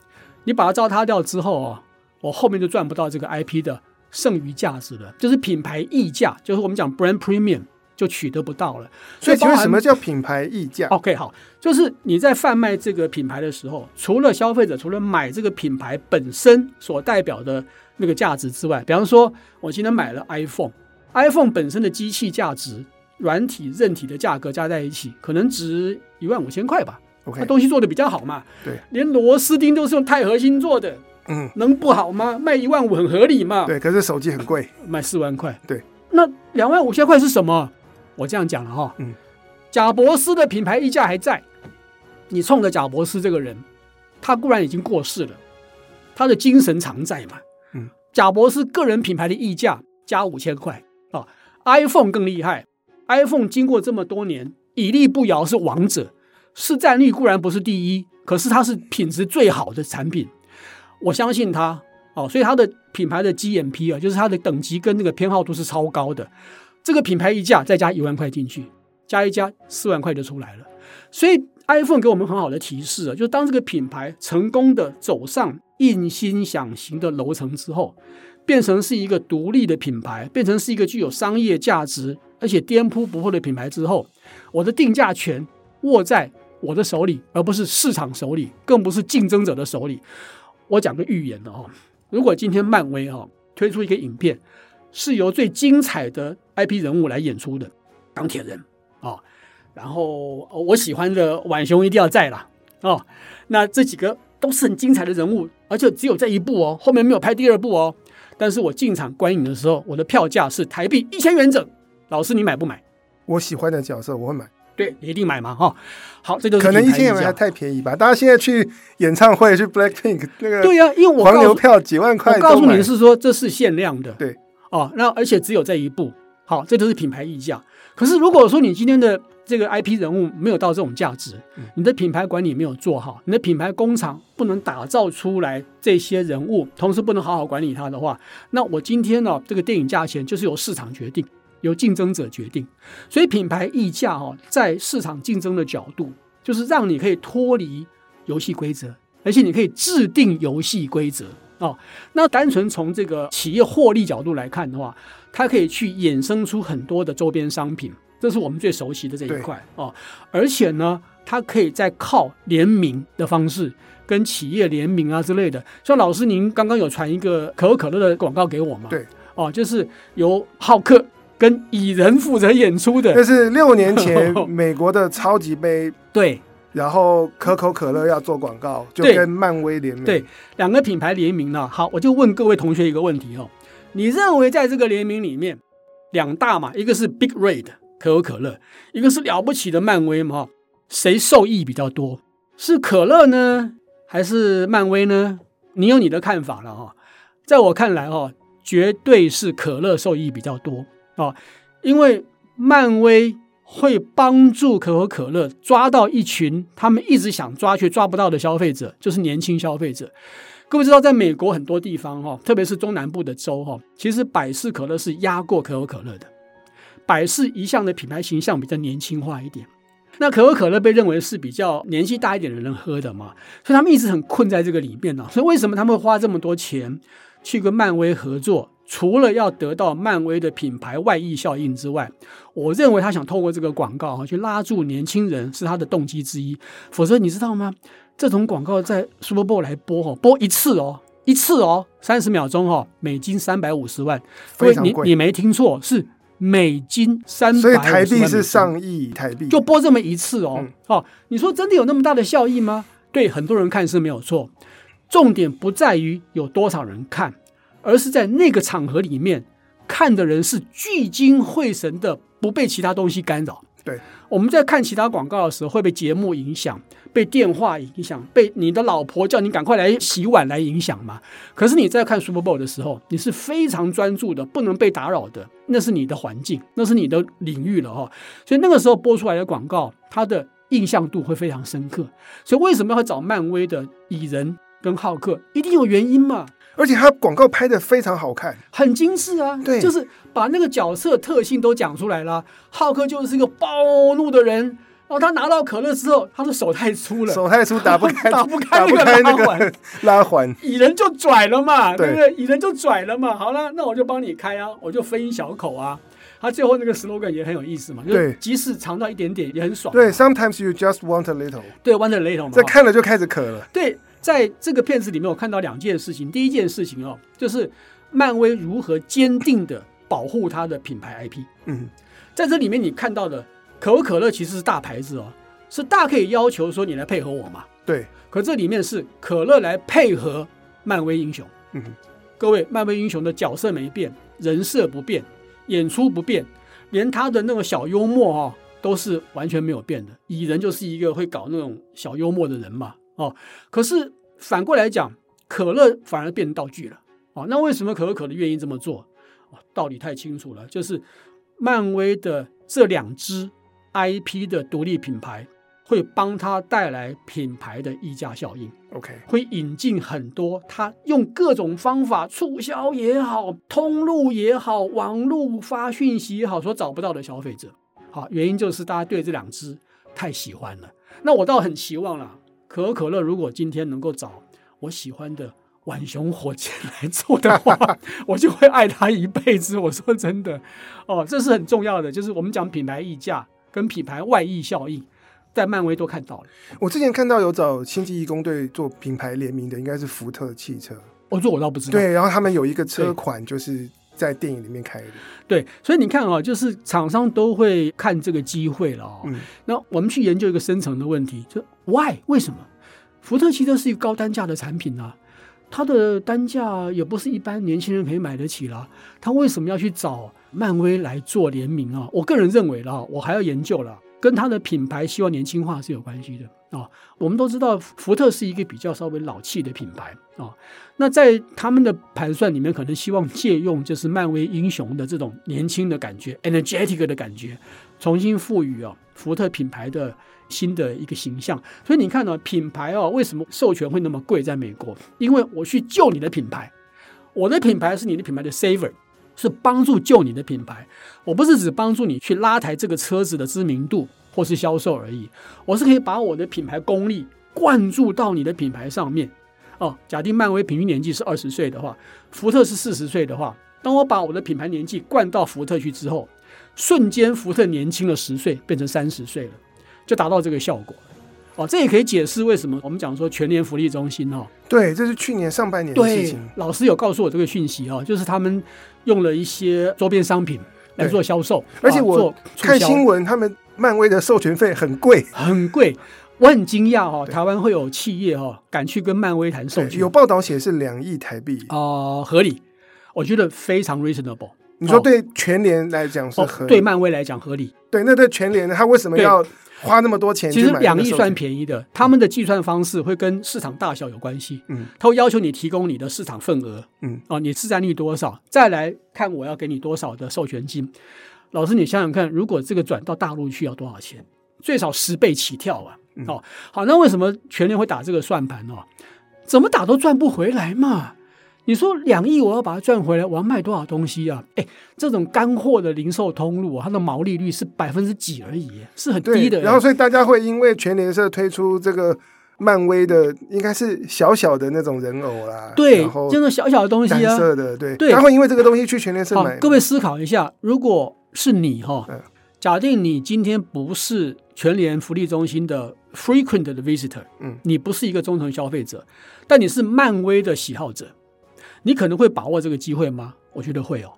[0.42, 1.78] 你把它糟蹋掉之后哦，
[2.20, 3.80] 我后面就赚不到这个 IP 的
[4.11, 7.62] 剩余价值了，就是品牌溢价，就是我们讲 brand premium
[7.96, 8.88] 就取得不到了。
[9.20, 17.64] 所以，请问什么叫品牌溢价？OK，好，就是你在贩卖这个品牌的时候，除了消费者除了买这个品牌本身所代表的。
[17.98, 22.85] 那个价值之外，比方说，我今天买了 iPhone，iPhone 本身的机器价值、
[23.16, 27.00] 软体、韧体的价格加在一起，可能值一万五千块吧。
[27.24, 28.42] OK，它东西做的比较好嘛。
[28.62, 30.94] 对，连螺丝钉都是用钛合金做的。
[31.28, 32.38] 嗯，能不好吗？
[32.38, 33.64] 卖一万五很合理嘛。
[33.64, 35.59] 对，可是手机很贵，卖四万块。
[35.66, 35.80] 对，
[36.11, 37.72] 那两万五千块是什么？
[38.16, 38.94] 我这样讲了哈。
[38.98, 39.14] 嗯，
[39.70, 41.42] 贾伯斯的品牌溢价还在。
[42.29, 43.57] 你冲着贾伯斯这个人，
[44.20, 45.33] 他固然已经过世了，
[46.14, 47.38] 他的精神常在嘛。
[47.72, 51.29] 嗯贾伯斯个人品牌的溢价加五千块啊
[51.66, 52.66] ，iPhone 更厉害
[53.09, 56.14] ，iPhone 经过这么多年屹立不摇是王者，
[56.55, 60.26] 市占率固然不是第一，可是它是品质最好的产品，
[61.02, 61.83] 我相信它
[62.14, 66.29] 哦，所以它的品牌的 GMP 啊，就是它的等级跟那个偏好度是超高的，
[66.87, 68.64] 这个品牌溢价再加一万块进去，
[69.09, 70.64] 加一加四万块就出来了，
[71.11, 75.59] 所以 iPhone 给我们很好的提示啊，就是当这个品牌成功的走上。
[75.79, 77.94] 印心想行的楼层之后，
[78.46, 84.07] 变成是一个独立的品牌，变成是一个具有商业价值而且颠扑不破的品牌之后，
[84.53, 85.46] 我的定价权
[85.83, 90.01] 握在我的手里，而不是市场手里，更不是竞争者的手里。
[90.68, 91.68] 我讲个预言的哦，
[92.09, 94.38] 如果今天漫威哈推出一个影片，
[94.98, 97.70] 是由最精彩的 IP 人物来演出的，
[98.14, 98.64] 钢铁人
[99.00, 99.16] 啊，
[99.74, 102.48] 然后我喜欢的浣熊一定要在啦
[102.80, 103.04] 哦，
[103.48, 104.16] 那这几个。
[104.38, 107.92] 都是很精彩的人物，而且只有这一部哦，后面没有拍第二部哦。
[108.37, 111.66] 但是我进场观影的时候，我的票价是台币一千元整。
[112.11, 112.80] 老师，你买不买？
[113.24, 115.74] 我喜欢的角色我会买，对，你一定买嘛哈。
[116.20, 117.96] 好，这就是可能一千元还太便宜吧？
[117.96, 124.37] 大家现在去演唱会去 Blackpink 那个对呀、啊，因为我黄牛票几万块，我告诉你是说这是限量的，对
[124.70, 126.12] 哦，那而且只有这一步。
[126.48, 127.61] 好，这就是品牌溢价。
[127.96, 131.33] 可是如果说你今天的这个 IP 人物没有到这种价值，
[131.74, 138.16] 你的品牌管理没有做好，你的品牌工厂不能打造出来这些人物，同时不能好好管理它的话，
[138.50, 141.26] 那我今天呢，这个电影价钱就是由市场决定，
[141.62, 142.64] 由竞争者决定。
[143.11, 146.12] 所以品牌溢价哦，在市场竞争的角度，
[146.44, 147.85] 就是让你可以脱离
[148.26, 151.24] 游戏规则，而且你可以制定游戏规则
[151.59, 151.77] 哦。
[152.12, 154.97] 那单纯从这个企业获利角度来看的话，
[155.33, 157.92] 它可以去衍生出很多的周边商品。
[158.19, 159.92] 这是我们最熟悉的这一块哦，
[160.31, 163.71] 而且呢，它可以再靠联名的方式
[164.07, 165.62] 跟企业联名啊之类的。
[165.85, 168.88] 像老师您刚刚有传一个可口可乐的广告给我吗？
[168.88, 171.05] 对，哦，就是由浩克
[171.37, 173.12] 跟蚁人负责演出的。
[173.12, 176.40] 这是六年前 美国的超级杯，对。
[176.76, 180.22] 然后可口可乐要做广告，就跟漫威联名，对，
[180.56, 181.66] 两个品牌联名了。
[181.66, 183.48] 好，我就问各位同学一个问题哦，
[183.92, 185.58] 你认为在这个联名里面，
[186.12, 187.64] 两大嘛，一个是 Big Red。
[187.98, 188.60] 可口可乐，
[188.92, 190.48] 一个是了不起的漫威嘛？
[190.90, 192.20] 谁受益比较多？
[192.58, 193.72] 是可乐呢，
[194.06, 195.40] 还是漫威呢？
[195.72, 196.94] 你有你的看法了哈。
[197.46, 198.30] 在我看来哈，
[198.62, 200.84] 绝对是可乐受益比较多
[201.14, 201.34] 啊，
[201.82, 202.22] 因为
[202.54, 203.34] 漫威
[203.68, 210.09] 会帮助可口可乐抓到一群他们一直想抓却抓不到的消费者，就是年轻消费者。
[210.68, 216.26] 各位知道，在美国很多地方哈，特别是中南部的州哈，其实百事可乐是压过可口可乐的。
[217.05, 219.66] 百事一向的品牌形象比较年轻化一点，
[220.18, 223.33] 那可口可乐被认为是比较年纪大一点的人喝的嘛，
[223.64, 225.26] 所以他们一直很困在这个里面呢。
[225.31, 227.00] 所以为什么他们会花这么多钱
[227.42, 228.70] 去跟漫威合作？
[228.87, 232.11] 除了要得到漫威的品牌外溢效应之外，
[232.55, 236.57] 我认为他想透过这个广告哈去拉住年轻人是他的动机之一。
[236.90, 237.72] 否则你知道吗？
[238.16, 245.05] 这种广告在 Super Bowl 来播哦，播一次哦，一次哦，三十秒钟哦，美金三百五十万，非常贵。
[245.05, 246.07] 你你没听错，是。
[246.38, 250.62] 美金三百，所以台币是上亿台币，就播这么一次哦。
[250.87, 252.85] 哦，你说真的有那么大的效益吗？
[253.11, 254.51] 对很多人看是没有错，
[255.09, 257.33] 重点不在于有多少人看，
[257.87, 259.44] 而是在那个场合里面
[259.87, 263.62] 看的人是聚精会神的，不被其他东西干扰。
[263.85, 263.96] 对，
[264.29, 266.81] 我们在看其他广告的时候会被节目影响，
[267.12, 271.20] 被电话影响，被你的老婆叫你赶快来洗碗来影响嘛。
[271.55, 278.11] 可是你在看 Super Bowl 的时候，你是非常专注的，不能被打扰的，那是你的环境，那是你的领域了哈。
[278.44, 282.05] 所以那个时候播出来的广告，它的印象度会非常深刻。
[282.44, 285.40] 所以为什么要找漫威的蚁人跟浩克？
[285.55, 286.44] 一定有原因嘛。
[286.76, 289.58] 而且他广告拍的非常好看，很精致啊！
[289.64, 292.44] 对，就是把那个角色特性都讲出来了。
[292.68, 293.66] 浩克就是一个暴
[294.14, 294.64] 怒的人，
[295.08, 298.84] 然后他拿到可乐之后，他的手太粗了，手太粗打不开， 打不开
[299.22, 302.30] 那个拉环，拉环，蚁人就拽了嘛，对不对？
[302.34, 303.34] 蚁人就拽了嘛。
[303.34, 305.98] 好了，那我就帮你开啊，我就分一小口啊。
[306.38, 309.90] 他最后那个 slogan 也很有意思嘛，对，即使尝到一点点也很爽。
[309.90, 312.50] 对，sometimes you just want a little，对，want a little 嘛。
[312.52, 313.66] 这看了就开始渴了。
[313.72, 313.98] 对。
[314.20, 316.31] 在这个片子里面，我看到两件事情。
[316.31, 317.70] 第一件事情哦，就是
[318.11, 321.40] 漫威如何坚定的保护它的品牌 IP。
[321.66, 321.88] 嗯，
[322.35, 323.44] 在这里面你看到的
[323.79, 325.33] 可口可乐其实是大牌子哦，
[325.70, 327.64] 是大可以要求说你来配合我嘛。
[327.85, 328.07] 对。
[328.29, 330.46] 可这里面是可乐来配合
[330.85, 331.46] 漫威英雄。
[331.72, 331.83] 嗯，
[332.37, 335.24] 各位，漫威英雄的角色没变，人设不变，
[335.68, 336.44] 演出不变，
[336.90, 340.12] 连他的那个小幽默哦，都是完全没有变的。
[340.26, 342.94] 蚁人就是一个会搞那种小幽默的人嘛。
[343.16, 343.35] 哦，
[343.70, 345.12] 可是反过来讲，
[345.48, 347.00] 可乐反而变成道具了。
[347.35, 349.07] 哦，那为什么可口可乐愿意这么做？
[349.50, 351.02] 哦，道理太清楚了，就是
[351.59, 353.50] 漫威的这两支
[353.92, 355.46] IP 的独立品牌
[355.85, 358.70] 会帮他带来品牌的溢价效应。
[358.92, 367.70] OK，会引进很多他用各种方法促销也好，通路也好，网络发讯息也好，所找不到的消费者。
[368.11, 369.79] 好，原因就是大家对这两支
[370.14, 370.90] 太喜欢了。
[371.22, 372.38] 那我倒很期望了。
[372.68, 374.42] 可口可乐如果今天能够找
[374.81, 375.52] 我喜欢的
[375.85, 377.79] 浣熊火箭来做的话，
[378.26, 379.79] 我就会爱它一辈子。
[379.79, 380.61] 我说真的，
[381.07, 385.05] 哦，这是很重要的，就是我们讲品牌溢价跟品牌外溢效应，
[385.55, 386.44] 在漫威都看到了。
[386.81, 390.94] 我之前看到有找星际义工队做品牌联名的，应该是福特汽车。
[391.29, 391.92] 哦，这我倒不知道。
[391.92, 395.07] 对，然后他们有一个车款就是在电影里面开的。
[395.46, 399.20] 对，所以你看啊、哦，就是厂商都会看这个机会了、哦。
[399.26, 402.16] 嗯，那我们去研究一个深层的问题，就 Why？
[402.26, 402.57] 为什么？
[403.20, 405.14] 福特汽车是一个高单价的产品啊，
[405.70, 408.88] 它的单价也不是一般年轻人可以买得起了。
[409.20, 412.09] 他为什么要去找漫威来做联名啊？
[412.12, 416.90] 我个人认为了，我还要研究了，跟它的品牌希望年轻化是有关系的啊、哦。
[417.18, 420.55] 我们都知道福特是一个比较稍微老气的品牌啊、哦，
[420.96, 427.59] 那在他们的盘算里面，可能希望借用就是漫威英雄的这种年轻的感觉，energetic 的感觉，
[427.98, 430.14] 重新赋予啊福特品牌的。
[430.48, 434.40] 新的一个形象，所以你看呢，品牌哦，为什么授权会那么贵？
[434.40, 436.70] 在美国，因为我去救你的品牌，
[437.35, 438.92] 我的品牌是你的品牌的 saver，
[439.35, 440.87] 是帮助救你的品牌。
[441.24, 445.27] 我不是只帮助你去拉抬这个车子的知名度或是销售而已，
[445.64, 449.29] 我是可以把我的品牌功力灌注到你的品牌上面。
[449.79, 451.96] 哦，假定漫威平均年纪是二十岁的话，
[452.31, 456.29] 福特是四十岁的话，当我把我的品牌年纪灌到福特去之后，
[456.75, 459.51] 瞬间福特年轻了十岁，变成三十岁了。
[460.07, 460.94] 就达到这个效果，
[461.57, 466.38] 哦，这也可以解释为什么我们讲说全年福利中心哦，对，这是去年上半年的事情。
[466.55, 468.62] 老师有告诉我这个讯息哦，就是他们
[469.05, 470.61] 用了一些周边商品
[470.94, 475.96] 来做销售，而且我看新闻，他们漫威的授权费很贵，很贵。
[476.38, 482.62] 我很惊讶哦，台湾会有企业哦敢去跟漫威谈授权，有报道写是两亿台币哦，合理，
[483.14, 484.50] 我觉得非常 reasonable。
[484.78, 489.44] 你说对全联来讲是合理，对漫威来讲合理，对，那对全联他为什么要？
[489.82, 491.84] 花那么多钱，其实两亿算便宜的。
[491.92, 494.62] 他们的计算方式会跟市场大小有关系。
[494.68, 496.82] 嗯，他会要求你提供你的市场份额。
[497.02, 498.40] 嗯，哦，你市占率多少？
[498.48, 500.90] 再来看我要给你多少的授权金。
[501.52, 504.24] 老师，你想想看，如果这个转到大陆去要多少钱？
[504.62, 505.96] 最少十倍起跳啊！
[506.26, 508.82] 哦，好，那为什么全联会打这个算盘哦？
[509.44, 511.12] 怎么打都赚不回来嘛。
[511.66, 514.42] 你说两亿，我要把它赚回来，我要卖多少东西啊？
[514.54, 519.60] 哎，这种干货的零售通路，它的毛利率是百分之几而已，是很低的。
[519.60, 522.16] 然后，所以大家会因为全联社推出这个
[522.58, 529.58] 漫威的，应该是小小的那种人偶啦，对，这种小小的东西啊，色的，对，对，他会因为这个东西去全联社买。
[529.58, 532.08] 各位思考一下，如果是你哈，
[532.58, 539.06] 假定你今天不是全联福利中心的 frequent 的 visitor，嗯，你不是一个忠诚消费者，
[539.46, 541.08] 但你是漫威的喜好者。
[541.82, 543.34] 你可能会把握这个机会吗？
[543.52, 544.10] 我觉得会哦。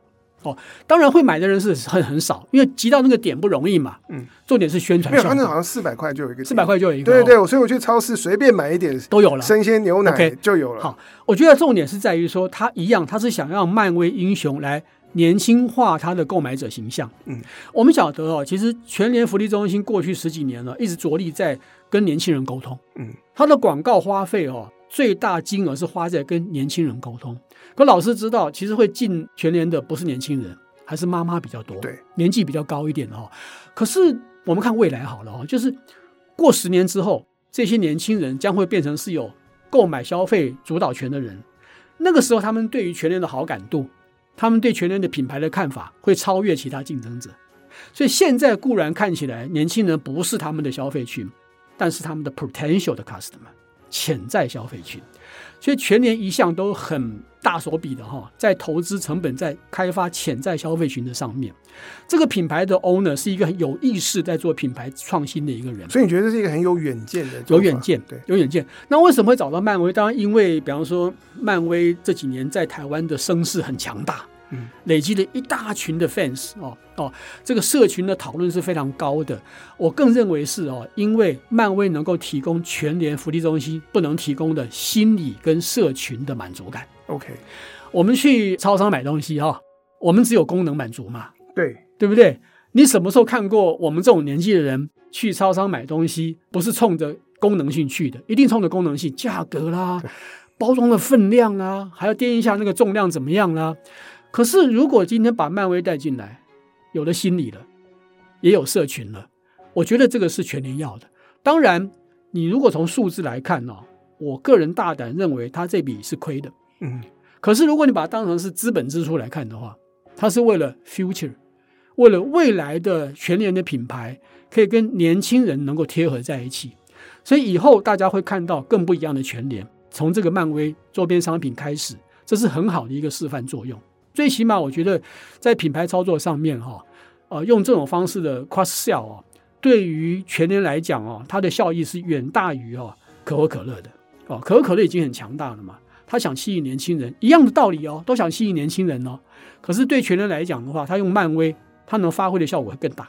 [0.45, 0.57] 哦，
[0.87, 3.97] 当然会买的人是很很少，因为集到那个点不容易嘛。
[4.09, 5.13] 嗯，重点是宣传。
[5.13, 7.05] 没有，他那好像四百块就有一个，四百块就有一个。
[7.05, 10.83] 对对对，所以我去超市随便买一点都有了，生鲜牛奶就有了。
[10.83, 10.97] 好，
[11.27, 14.85] 我觉得重点是在于说，他一样，他是想让漫威英雄来。
[15.13, 17.11] 年轻化他的购买者形象。
[17.25, 17.41] 嗯，
[17.73, 22.79] 我们晓得哦，其实全联福利中心过去十几年了，一直着力在跟年轻人沟通。
[22.97, 27.37] 嗯，它的广告花费哦，最大金额是花在跟年轻人沟通。
[27.75, 31.77] 可老师知道，其实会进全联的不是年轻人，还是妈妈比较多。
[31.81, 33.31] 对，年纪比较高一点的哈。
[33.75, 34.01] 可是
[34.45, 35.75] 我们看未来好了哦，就是
[36.37, 39.31] 过十年之后，这些年轻人将会变成是有
[39.71, 41.43] 购买消费主导权的人。
[41.99, 43.89] 那个时候，他们对于全联的好感度。
[44.39, 47.29] 他们对全联的品牌的看法会超越其他竞争者，
[47.93, 51.29] 所以现在固然看起来年轻人不是他们的消费群，
[51.77, 53.51] 但是他们的 potential 的 customer
[53.91, 55.03] 潜在消费群，
[55.61, 61.53] 所以全年一向都很大手笔的哈，在投资成本在开发潜在消费群的上面。
[62.09, 68.67] 这个品牌的 owner 是一个很有意识在做品牌创新的一个人，所以你觉得这是一个很有远见的，有远见，对，有远见。
[68.89, 69.93] 那为什么会找到漫威？
[69.93, 77.13] 当然，因为比方说，漫威这几年在台湾的声势很强大，嗯，累积了一大群的 fans 哦哦，
[77.45, 79.41] 这个社群的讨论是非常高的。
[79.77, 86.87] 我更认为是哦，因为漫威能够提供全联福利中心不能提供的心理跟社群的满足感。
[87.07, 87.29] OK，
[87.93, 89.61] 我们去超商买东西哈，
[90.01, 91.31] 我们只有功能满足嘛。
[91.55, 92.41] 对，对不对？
[92.73, 98.21] 你什么时候看过我们这种年纪的人去超商买东西，不是冲着功能性去的？
[98.27, 100.03] 一定冲着功能性，价格啦，
[100.59, 103.75] 包装的分量啦，还要掂一下那个重量怎么样啦。
[104.39, 106.41] 可是如果今天把漫威带进来，
[106.93, 107.67] 有了心理了，
[108.41, 109.29] 也有社群了，
[109.75, 111.09] 我觉得这个是全年要的。
[111.43, 111.91] 当然，
[112.31, 113.77] 你如果从数字来看呢，
[114.21, 116.49] 我个人大胆认为他这笔是亏的。
[116.79, 117.03] 嗯，
[117.41, 119.77] 可是如果你把它当成是资本支出来看的话，
[120.15, 121.33] 它是为了 future。
[121.97, 126.75] 为了未来的全年的品牌可以跟年轻人能够贴合在一起，
[127.25, 129.67] 所以以后大家会看到更不一样的全联。
[129.91, 133.77] 从这个漫威周边商品开始，这是很好的一个示范作用。
[134.19, 135.01] 最起码我觉得
[135.39, 136.85] 在品牌操作上面，哈，
[137.29, 139.23] 呃，用这种方式的 cross sell 啊，
[139.61, 142.93] 对于全联来讲啊，它的效益是远大于哦
[143.23, 143.89] 可口可乐的
[144.27, 144.41] 哦。
[144.41, 149.17] 可口可乐已经很强大了嘛，它想吸引年轻人，一样的道理哦，都想吸引年轻人哦。
[149.61, 151.55] 可是对全联来讲的话，他用漫威。
[151.87, 153.09] 他能发挥的效果会更大。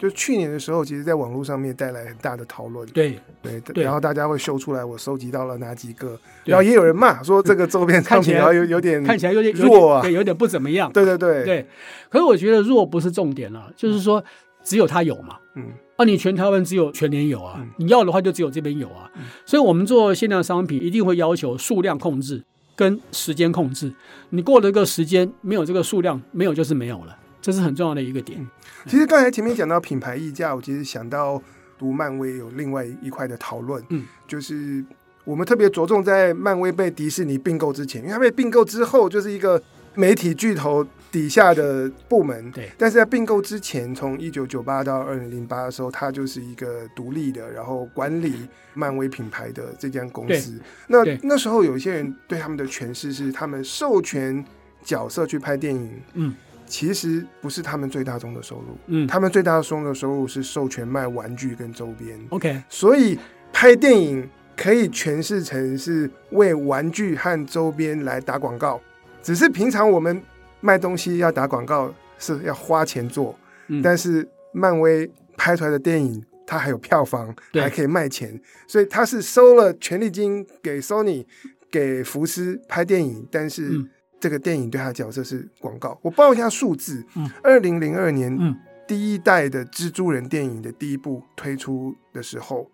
[0.00, 2.88] 就去年的时候，其实在网络上面带来很大的讨论。
[2.88, 10.90] 对对，然后大家会秀出来我收集到了哪几个，然后也有人骂说这个周边看起来有有点看起来有点弱啊，对，有点不怎么样。
[10.90, 11.66] 对对对对。
[12.08, 14.24] 可是我觉得弱不是重点了，就是说
[14.64, 15.36] 只有他有嘛。
[15.54, 15.66] 嗯。
[15.96, 19.10] 啊，你全台湾只有全年有啊，你要的话就只有这边有啊。
[19.44, 22.42] 所以我们做限量商品一定会要求数量控制
[22.74, 23.92] 跟时间控制。
[24.30, 27.14] 你过了这个时间，没有这个数量，没有就是没有了。
[27.40, 28.46] 这是很重要的一个点。
[28.86, 31.42] 其实刚才前面讲到品牌溢价，我其实想到
[31.78, 34.84] 读漫威有另外一块的讨论，嗯，就是
[35.24, 39.62] 我们特别着重在漫威被迪士尼并购之前，因为它被并购之后就是一个
[39.94, 42.70] 媒体巨头底下的部门，对。
[42.78, 48.34] 但是在并购之前，从一九九八到二零零八的时候，它就是一个独立的，然后管理
[48.74, 50.58] 漫威品牌的这间公司。
[50.88, 54.44] 那那时候有一些人对他们的诠释是，他们授权
[54.82, 56.34] 角色去拍电影，嗯。
[56.70, 63.18] 其实不是他们最大宗的收入，嗯，他们最大宗的收入是授权卖玩具跟周边，OK，所以
[63.52, 68.80] 拍电影可以诠释成是为玩具和周边来打广告，
[69.20, 70.22] 只是平常我们
[70.60, 81.26] 卖东西要打广告是要花钱做，嗯，但是漫威拍出来的电影它还有票房，还可以卖钱，所以他是收了权利金给 Sony
[81.70, 83.88] 给福斯拍电影，但是，嗯
[84.20, 85.98] 这个电影对他的角色是广告。
[86.02, 88.54] 我报一下数字：嗯二零零二年，嗯，
[88.86, 92.70] 第一代的蜘蛛人电影的第一部推出的时候，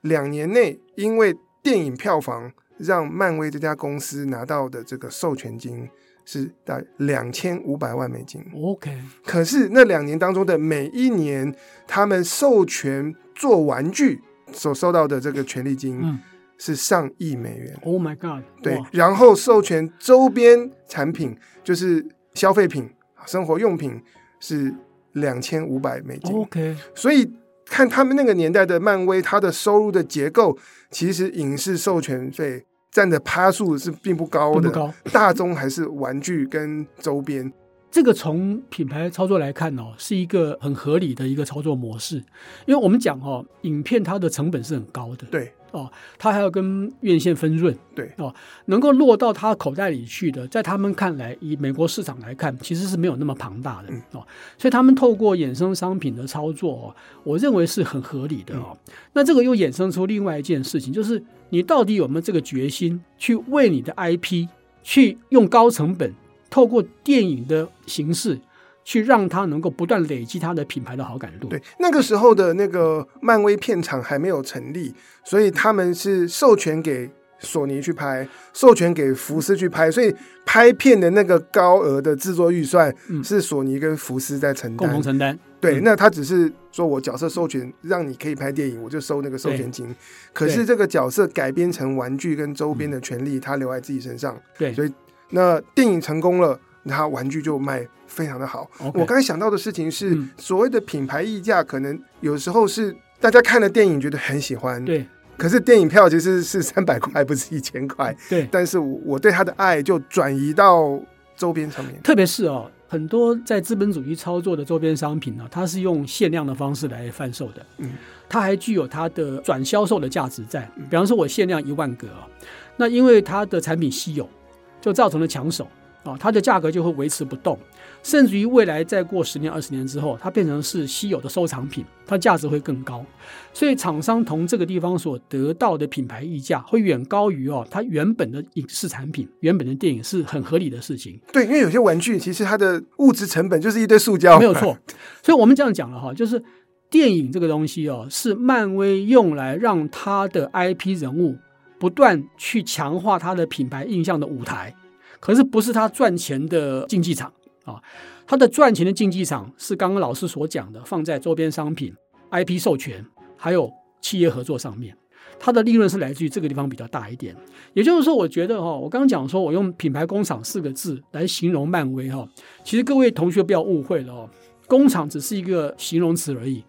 [0.00, 5.88] 两年内因为电影票房让漫威这家公司拿到的这个授权金
[6.24, 8.44] 是大概两千五百万美金。
[8.54, 11.54] OK，可是那两年当中的每一年，
[11.86, 14.20] 他们授权做玩具
[14.52, 16.18] 所收到的这个权利金，嗯。
[16.60, 18.44] 是上亿美元！Oh my god！
[18.62, 21.34] 对，然后授权周边产品
[21.64, 22.90] 就是消费品、
[23.24, 23.98] 生活用品
[24.40, 24.74] 是
[25.12, 26.36] 两千五百美金。
[26.36, 27.32] OK，所以
[27.64, 30.58] 看他们那个年代的漫威，它的收入的结构，
[30.90, 34.92] 其实影视授权费占的趴数是并不高的，高。
[35.10, 37.50] 大宗还是玩具跟周边。
[37.90, 42.16] 这个从品牌操作来看哦，是一个很合理的一个操作模式，
[42.66, 45.52] 因为我们讲哦，影片它的成本是很高的，对。
[45.72, 45.88] 哦，
[46.18, 48.10] 它还要跟院线分润，对。
[48.16, 48.34] 哦，
[48.64, 54.26] 能够落到他口袋里去的，在他们看来，以美国市场来看，其实是没有那么庞大的、嗯、哦，
[54.58, 58.76] 所以他们透过衍生商品的操作哦，我认为是很合理的哦。
[58.88, 64.48] 嗯、那这个又衍生出另外一件事情，就是你到底有没有这个决心去为你的 IP
[64.82, 66.12] 去用高成本？
[66.50, 68.38] 透过电影的形式，
[68.84, 71.46] 去让他能够不断累积他的品牌的好感度。
[71.48, 74.92] 对，那个时候的那个漫威片场还没有成立，
[75.24, 80.12] 所以他们是授权给索尼去拍，授权给福斯去拍，所以
[80.44, 82.92] 拍片的那个高额的制作预算
[83.22, 85.38] 是索尼跟福斯在承担，共同承担。
[85.60, 89.94] 对，那他只是说我角色授权让你可以拍电影，我就收那个授权金。
[90.32, 94.36] 可是这个角色改编成玩具跟周边的权利，他留在自己身上。
[94.58, 94.92] 对，所以。
[95.30, 98.68] 那电影成功了，那玩具就卖非常的好。
[98.94, 105.06] 我刚才想到的事情是，嗯、所谓的品牌溢价，可能有时候是大家看了电影觉得很喜欢，对。
[105.36, 108.46] 可是电影票其实是三百块，不是一千块， 对。
[108.50, 111.00] 但是我我对他的爱就转移到
[111.34, 117.92] 周边上面，特别是哦，很多在资本主义操作的周边商品呢，它是用限量的方式来贩售的，嗯，
[118.28, 120.68] 它还具有它的转销售的价值在。
[120.90, 122.28] 比方说，我限量一万个啊，
[122.76, 124.28] 那因为它的产品稀有。
[124.80, 125.66] 就造成了抢手
[126.02, 127.58] 啊，它的价格就会维持不动，
[128.02, 133.04] 甚至于未来再过十年、二十年之后，它变成是稀有的收藏品，它价值会更高。
[133.52, 141.20] 所以厂商从这个地方所得到的品牌溢价会远高于哦，它原本的影视产品、原本的电影是很合理的事情。
[141.32, 144.78] 对，因为有些玩具其实它的物质成本就是一堆塑胶，没有错。
[145.22, 146.42] 所以我们这样讲了哈，就是
[146.88, 151.36] 电影这个东西哦，是漫威用来让它的 IP 人物。
[151.80, 154.72] 不断去强化它的品牌印象的舞台，
[155.18, 157.32] 可是不是它赚钱的竞技场
[157.64, 157.82] 啊！
[158.26, 161.92] 它的赚钱的竞技场是刚刚老师所讲的，放在周边商品、
[162.30, 163.04] IP 授权
[163.36, 163.72] 还有
[164.02, 164.94] 企业合作上面，
[165.38, 167.34] 它的利润是来自于这个地方比较大一点。
[167.72, 172.28] 也就是说，我觉得哈，我刚刚讲说我用品牌工厂四个字来形容漫威哈，
[172.62, 174.28] 其实各位同学不要误会了哦，
[174.66, 176.62] 工厂只是一个形容词而已。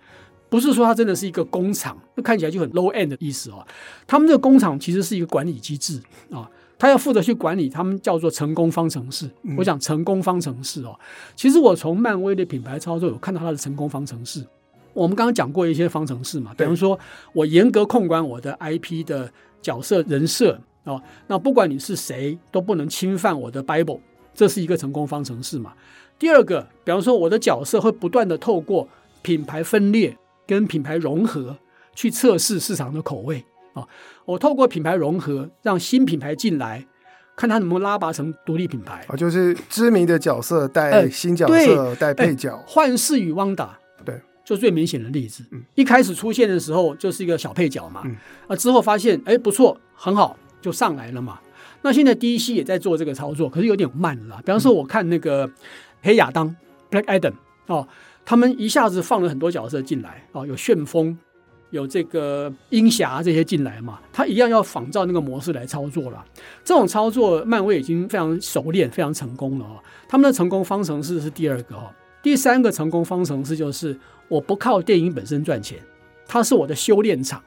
[0.52, 3.66] 不是说它真的是一个工厂，那看起来就很 low end 的意思哦。
[4.06, 9.30] 他们这个工厂其实是一个管理机制啊，他要负责去管理，他们叫做成功方程式。
[9.58, 11.00] 我讲成功方程式哦，
[11.38, 14.46] 其实我从漫威的品牌操作有看到它的成功方程式。
[14.92, 17.00] 我们刚刚讲过一些方程式嘛，比方说
[17.32, 19.32] 我严格控管我的 IP 的
[19.62, 24.02] 角色人设哦，那不管你是谁都不能侵犯我的 Bible，
[24.34, 25.72] 这是一个成功方程式嘛。
[26.20, 28.86] 第二个，比方说我的角色会不断的透过
[29.22, 30.18] 品牌分裂。
[30.52, 31.56] 跟品牌融合，
[31.96, 33.42] 去测试市场的口味
[33.72, 33.88] 啊！
[34.26, 36.86] 我透过品牌融合，让新品牌进来，
[37.38, 39.16] 看它能不能拉拔成独立品牌啊！
[39.16, 45.42] 就是知名的角色带新角色带配角，幻视与汪达，对，就最明显的例子。
[45.52, 48.18] 嗯，一开始出现的时候就是一个小配角嘛，嗯，
[48.50, 51.40] 啊，之后发现哎不错，很好，就上来了嘛。
[51.82, 54.36] 那现在 DC 也在做这个操作，可是有点慢了。
[54.46, 55.50] 比方说，我看那个
[56.02, 56.54] 黑亚当
[56.90, 57.36] Black Adam
[57.68, 57.88] 哦。
[58.26, 61.18] 他们一下子放了很多角色进来啊，有旋风，
[61.72, 66.24] 有这个鹰侠这些进来嘛，他一样要仿照那个模式来操作了。
[66.64, 69.76] 这种操作，漫威已经非常熟练、非常成功了啊。
[70.08, 73.98] 他们的成功方程式是第二个哈，第三个成功方程式就是
[74.28, 75.80] 我不靠电影本身赚钱，
[76.28, 77.42] 它是我的修炼场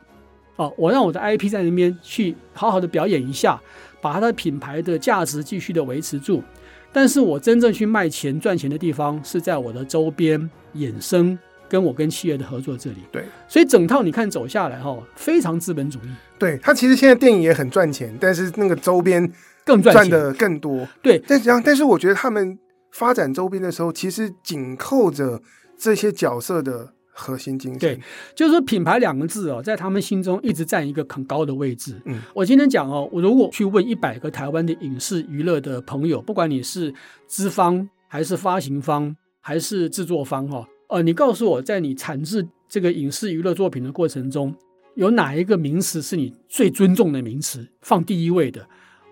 [0.57, 3.61] 啊，我让我的 IP 在那边去好好的表演一下，
[4.01, 6.43] 把它的品牌的价值继续的维持住。
[6.95, 10.41] 但是我真正去卖钱赚钱的地方是在我的周边
[10.77, 11.37] 衍生，
[11.69, 12.99] 跟我跟企业的合作这里。
[13.11, 16.09] 对，所以整套你看走下来哈，非常资本主义。
[16.39, 19.31] 对，它其实现在电影也很赚钱，但是那个周边
[19.65, 20.87] 更赚的更多。
[21.03, 22.59] 对，但是但是我觉得他们
[22.93, 25.43] 发展周边的时候，其实紧扣着
[25.77, 26.95] 这些角色的。
[27.15, 28.01] 核心精神对，
[28.35, 31.99] 就是说品牌两个字哦，在他们心中一直占一个很高的位置。
[32.05, 36.93] 嗯，我今天讲哦，我如果去问一百个台湾的影视娱乐的朋友，不管你是
[37.27, 44.55] 资方还是发行方还是制作方哈，呃，你告诉我在你产制这个影视娱乐作品的过程中，
[44.97, 48.67] 有哪一个名词是你最尊重的名词，放第一位的？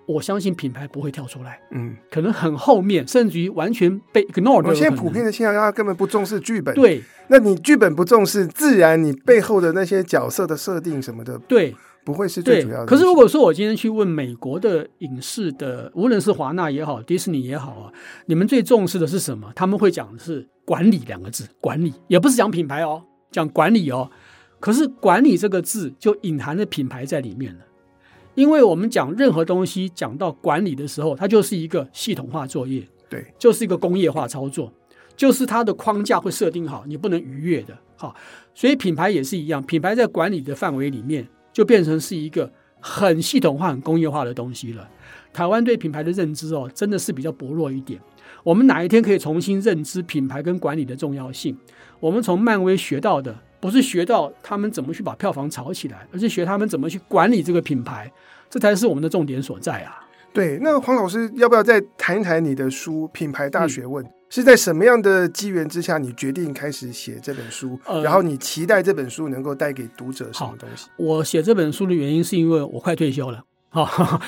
[0.06, 4.66] 我相信品牌不会跳出来，嗯，可能很后面，甚至于完全被 ignore。
[4.66, 4.74] 我。
[4.74, 6.74] 现在普遍的现象，大家根本不重视剧本。
[6.74, 11.74] 对，那你剧本不重视，自然你背后的那些角色的设定什么的，对，
[12.04, 12.86] 不会是最主要的。
[12.86, 17.92] 可是如果说我今天去问美国的影视的，无论是华纳也好，迪士尼也好啊，
[18.26, 19.52] 你们最重视的是什么？
[19.54, 24.10] 他们会讲的是管理两个字，管理也不是讲品牌哦，讲管理哦。
[24.58, 27.60] 可是管理这个字就隐含着品牌在里面了。
[28.34, 32.82] 因为我们讲任何东西讲到管理的时候，它就是一个系统化作业。
[33.08, 34.72] 对，就是一个工业化操作，
[35.14, 37.76] 就是它的框架会设定好，你不能逾越的。
[37.94, 38.16] 好，
[38.54, 44.88] 所以品牌也是一样，品牌在管理的范围里面，就变成是一个很系统化、很工业化的东西了。
[45.30, 48.00] 台湾对品牌的认知哦，真的是比较薄弱一点。
[48.42, 51.54] 我们哪一天可以重新认知品牌跟管理的重要性？
[52.00, 58.12] 我们从漫威学到的，不是学到他们怎么去把票房炒起来，而是学他们怎么去管理这个品牌，
[58.50, 60.04] 这才是我们的重点所在啊。
[60.32, 64.04] 对，那黄老师要不要再谈一谈你的书《品牌大学问》？
[64.08, 67.78] 嗯，是在什么样的机缘之下，你决定开始写这本书？
[67.86, 70.88] 呃，然后你期待这本书能够带给读者什么东西？
[70.96, 73.44] 我写这本书的原因是因为我快退休了。
[73.84, 74.20] 好，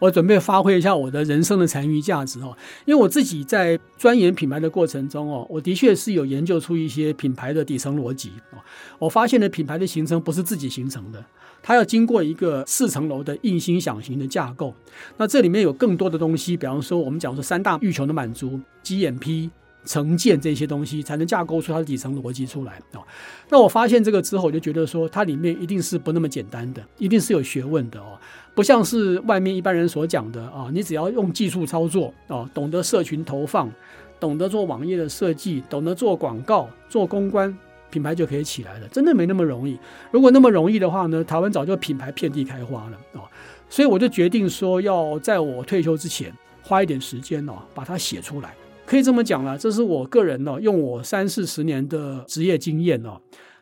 [0.00, 2.56] 我准备发挥一下我的人生的残余价值哦。
[2.86, 8.58] 因为我自己在钻研品牌的过程中哦，我的确是有研究出一些品牌的底层逻辑哦。
[8.98, 11.24] 我发现的品牌的形成不是自己形成的，
[11.62, 14.74] 它要经过一个四层楼的硬心想型的架构。
[15.16, 19.50] 那这里面有更多的东西，比方说我们讲说三大欲求的满足，GMP。
[19.82, 23.00] 成见这些东西才能架构出它的底层逻辑出来啊。
[23.48, 28.18] 那我发现这个之后，我就觉得说它里面一定是不那么简单的，一定是有学问的哦，
[28.54, 30.68] 不像是外面一般人所讲的啊。
[30.72, 33.70] 你只要用技术操作啊，懂得社群投放，
[34.18, 37.56] 懂得做网页的设计，懂得做广告、做公关，
[37.90, 38.88] 品牌就可以起来了。
[38.88, 39.78] 真的没那么容易。
[40.10, 43.24] 如果那么容易的话呢，台湾早就品牌遍地开花了啊。
[43.68, 46.32] 所以我就决定说，要在我退休之前
[46.62, 48.54] 花一点时间哦，把它写出来。
[48.84, 53.20] 可以这么讲了，这是我个人呢，用我三四十年的职业经验哦，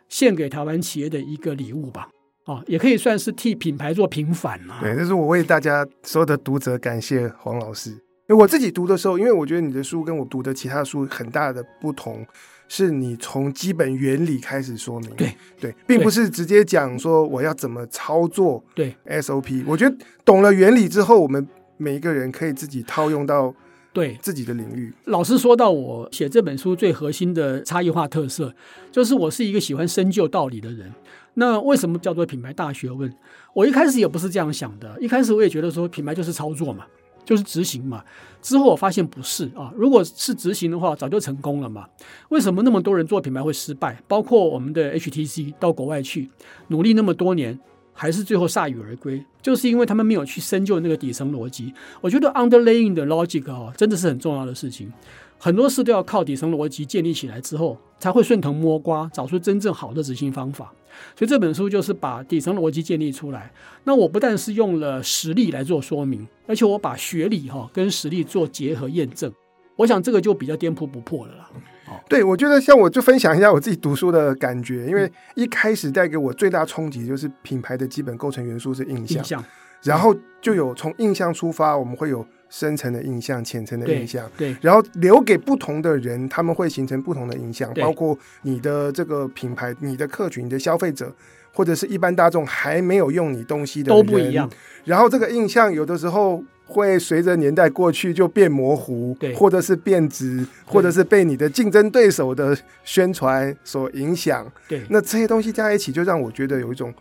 [0.08, 2.08] 献给台湾企业的一个礼物吧。
[2.48, 4.78] 哦，也可以算是替品牌做平反了。
[4.80, 7.90] 对，这是我为大家所有的读者感谢黄老师。
[7.90, 12.26] 因为我自己读的时候，因为我觉得你的书跟我读的其他书很大的不同，
[12.66, 15.10] 是你从基本原理开始说明。
[15.10, 18.64] 对对，并不是直接讲说我要怎么操作。
[18.74, 19.94] 对 SOP，我觉得
[20.24, 21.46] 懂了原理之后，我们
[21.76, 23.54] 每一个人可以自己套用到。
[23.90, 28.54] 对自己的领域，老师说到我写这本书最核心的差异化特色，
[28.92, 30.92] 就是我是一个喜欢深究道理的人。
[31.38, 33.12] 那为什么叫做品牌大学问？
[33.54, 36.84] 我一开始也不是这样想的，一开始我也觉得说品牌就是操作嘛，
[37.24, 38.04] 就是执行嘛。
[38.42, 41.86] 之后我发现不是啊，如果是执行的话，早就成功了嘛。
[42.30, 44.02] 为什么那么多人做品牌会失败？
[44.08, 46.28] 包括我们的 HTC 到国外去
[46.66, 47.58] 努力那么多年。
[48.00, 51.74] 还是最后铩羽而归，就是因为他们没有去深究那个底层逻辑。
[52.00, 54.88] 我觉得 underlying 的 logic 哦，真的是很重要的事情。
[55.38, 60.72] 很多事都要靠底层逻辑建立起来之后，才会顺藤摸瓜，找出真正好的执行方法。
[61.14, 63.52] 所以这本书就是把底层逻辑建立出来。
[63.84, 69.32] 那我不但是用了实例来做说明，而且我把学理哈跟实例做结合验证。
[69.76, 71.50] 我想这个就比较颠扑不破了啦。
[72.08, 79.44] 对，我觉得像我就分享一下我自己读书的感觉，因为一开始带给我最大冲击就是品牌的基本构成元素是印象，印象，
[79.84, 91.12] 然后就有从印象出发，我们会有深层的印象、浅层的印象，对，然后留给不同的人，他们会形成不同的印象，包括你的这个品牌、你的客群、你的消费者，
[91.52, 94.48] 或者是一般大众还没有用你东西的人都不一样，
[94.84, 96.42] 然后这个印象有的时候。
[96.70, 104.46] 会随着年代过去就变模糊，对，或者是变质，或者是被你的竞争对手的宣传所影响。
[104.68, 106.92] 对，那这些东西加在一起，就让我觉得有一种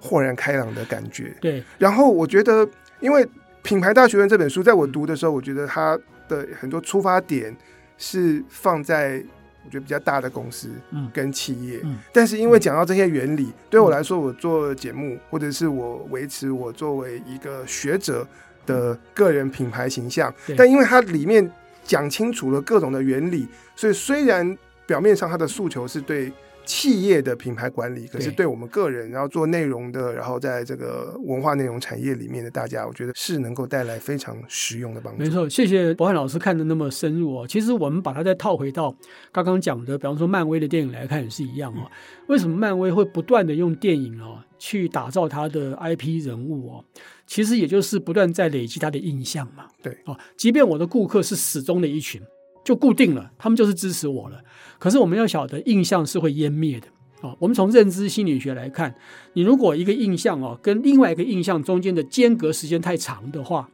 [0.00, 1.32] 豁然开朗的感觉。
[1.40, 3.24] 对，然后我觉得，因为
[3.62, 5.98] 《品牌大学院》这本书，在我读的时候，我觉得它
[6.28, 7.56] 的很多出发点
[7.96, 9.22] 是放在
[9.64, 10.68] 我觉得比较大的公司
[11.12, 18.26] 跟企业，嗯，但是因为讲到这些原理，对我来说，我做节目或者是我维持我作为一个学者。
[18.64, 21.50] 的个人品牌形象，但因为它里面
[21.82, 23.44] 讲清楚了各种的原理，
[23.74, 24.56] 所以虽然
[24.86, 26.32] 表面上它的诉求是对
[26.64, 35.22] 企业的品牌管理，可是对我们个人，然后做内容的，然后在这个文化内容产业里面的大家，我觉得是能够带来非常实用的帮助。
[35.22, 37.46] 没错，谢谢博翰老师看的那么深入哦。
[37.46, 38.94] 其实我们把它再套回到
[39.30, 41.90] 刚刚讲的，比方说漫威的电影来看也是一样哦。
[42.28, 46.84] 为什么漫威会不断的用电影哦去打造它的 IP 人物哦？
[47.26, 49.66] 其实也就是不断在累积它的印象嘛。
[49.82, 52.20] 对哦，即便我的顾客是死忠的一群，
[52.64, 54.40] 就固定了，他们就是支持我了。
[54.78, 56.86] 可是我们要晓得，印象是会湮灭的
[57.20, 57.36] 哦。
[57.38, 58.94] 我们从认知心理学来看，
[59.32, 63.68] 你如果一个印象哦跟另外一个印象中间的间隔时间太长的话，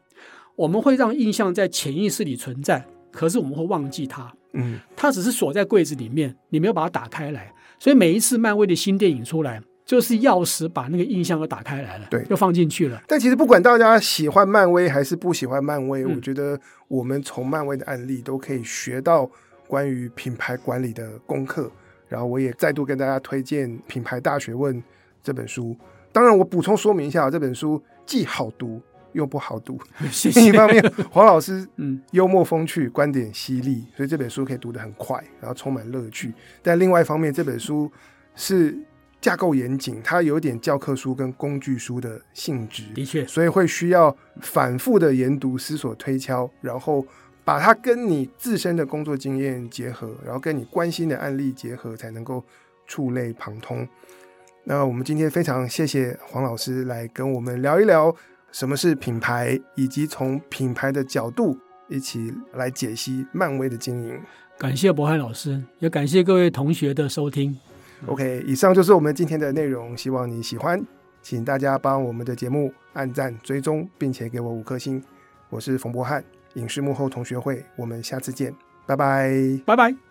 [0.57, 4.32] 我们会让印象在潜意识里存在，可是我们会忘记它。
[4.55, 7.53] 嗯，它只是锁在柜子里面，你没有把它打开来。
[7.78, 9.62] 所以每一次漫威的新电影出来。
[9.89, 13.03] 就是钥匙把那个印象都打开来了，对，就放进去了。
[13.07, 19.28] 但其实不管大家喜欢漫威还是不喜欢漫威，嗯，我觉得我们从漫威的案例都可以学到
[19.66, 21.72] 关于品牌管理的功课。
[22.07, 24.76] 然后我也再度跟大家推荐《品牌大学问》
[25.22, 25.74] 这本书。
[26.12, 28.82] 当然，我补充说明一下，这本书既好读
[29.12, 29.80] 又不好读。
[30.12, 30.39] 谢谢。
[30.39, 36.34] 另一方面，黄老师嗯幽默风趣，观点犀利，所以这本书可以读得很快，然后充满乐趣。
[36.62, 37.91] 但另外一方面，这本书
[38.34, 38.76] 是
[39.29, 47.07] 架构严谨，它有点教科书跟工具书的性质，的确，所以会需要反复的研读、思索、推敲，然后
[47.45, 52.43] 把它跟你自身的工作经验结合，然后跟你关心的案例结合，才能够
[52.87, 53.87] 触类旁通。
[54.64, 58.14] 那我们今天非常谢谢黄老师来跟我们聊一聊
[58.51, 61.59] 什么是品牌，以及从品牌的角度
[61.91, 64.18] 一起来解析漫威的经营。
[64.59, 67.55] 感谢博翰老师，也感谢各位同学的收听。
[68.07, 70.83] OK，以上就是我们今天的内容，希望你喜欢，
[71.21, 75.03] 请大家帮我们的节目按赞、追踪，并且给我五颗星。
[75.51, 76.25] 我是冯博翰，
[76.55, 78.55] 影视幕后同学会，我们下次见，
[78.87, 80.08] 拜拜，拜拜。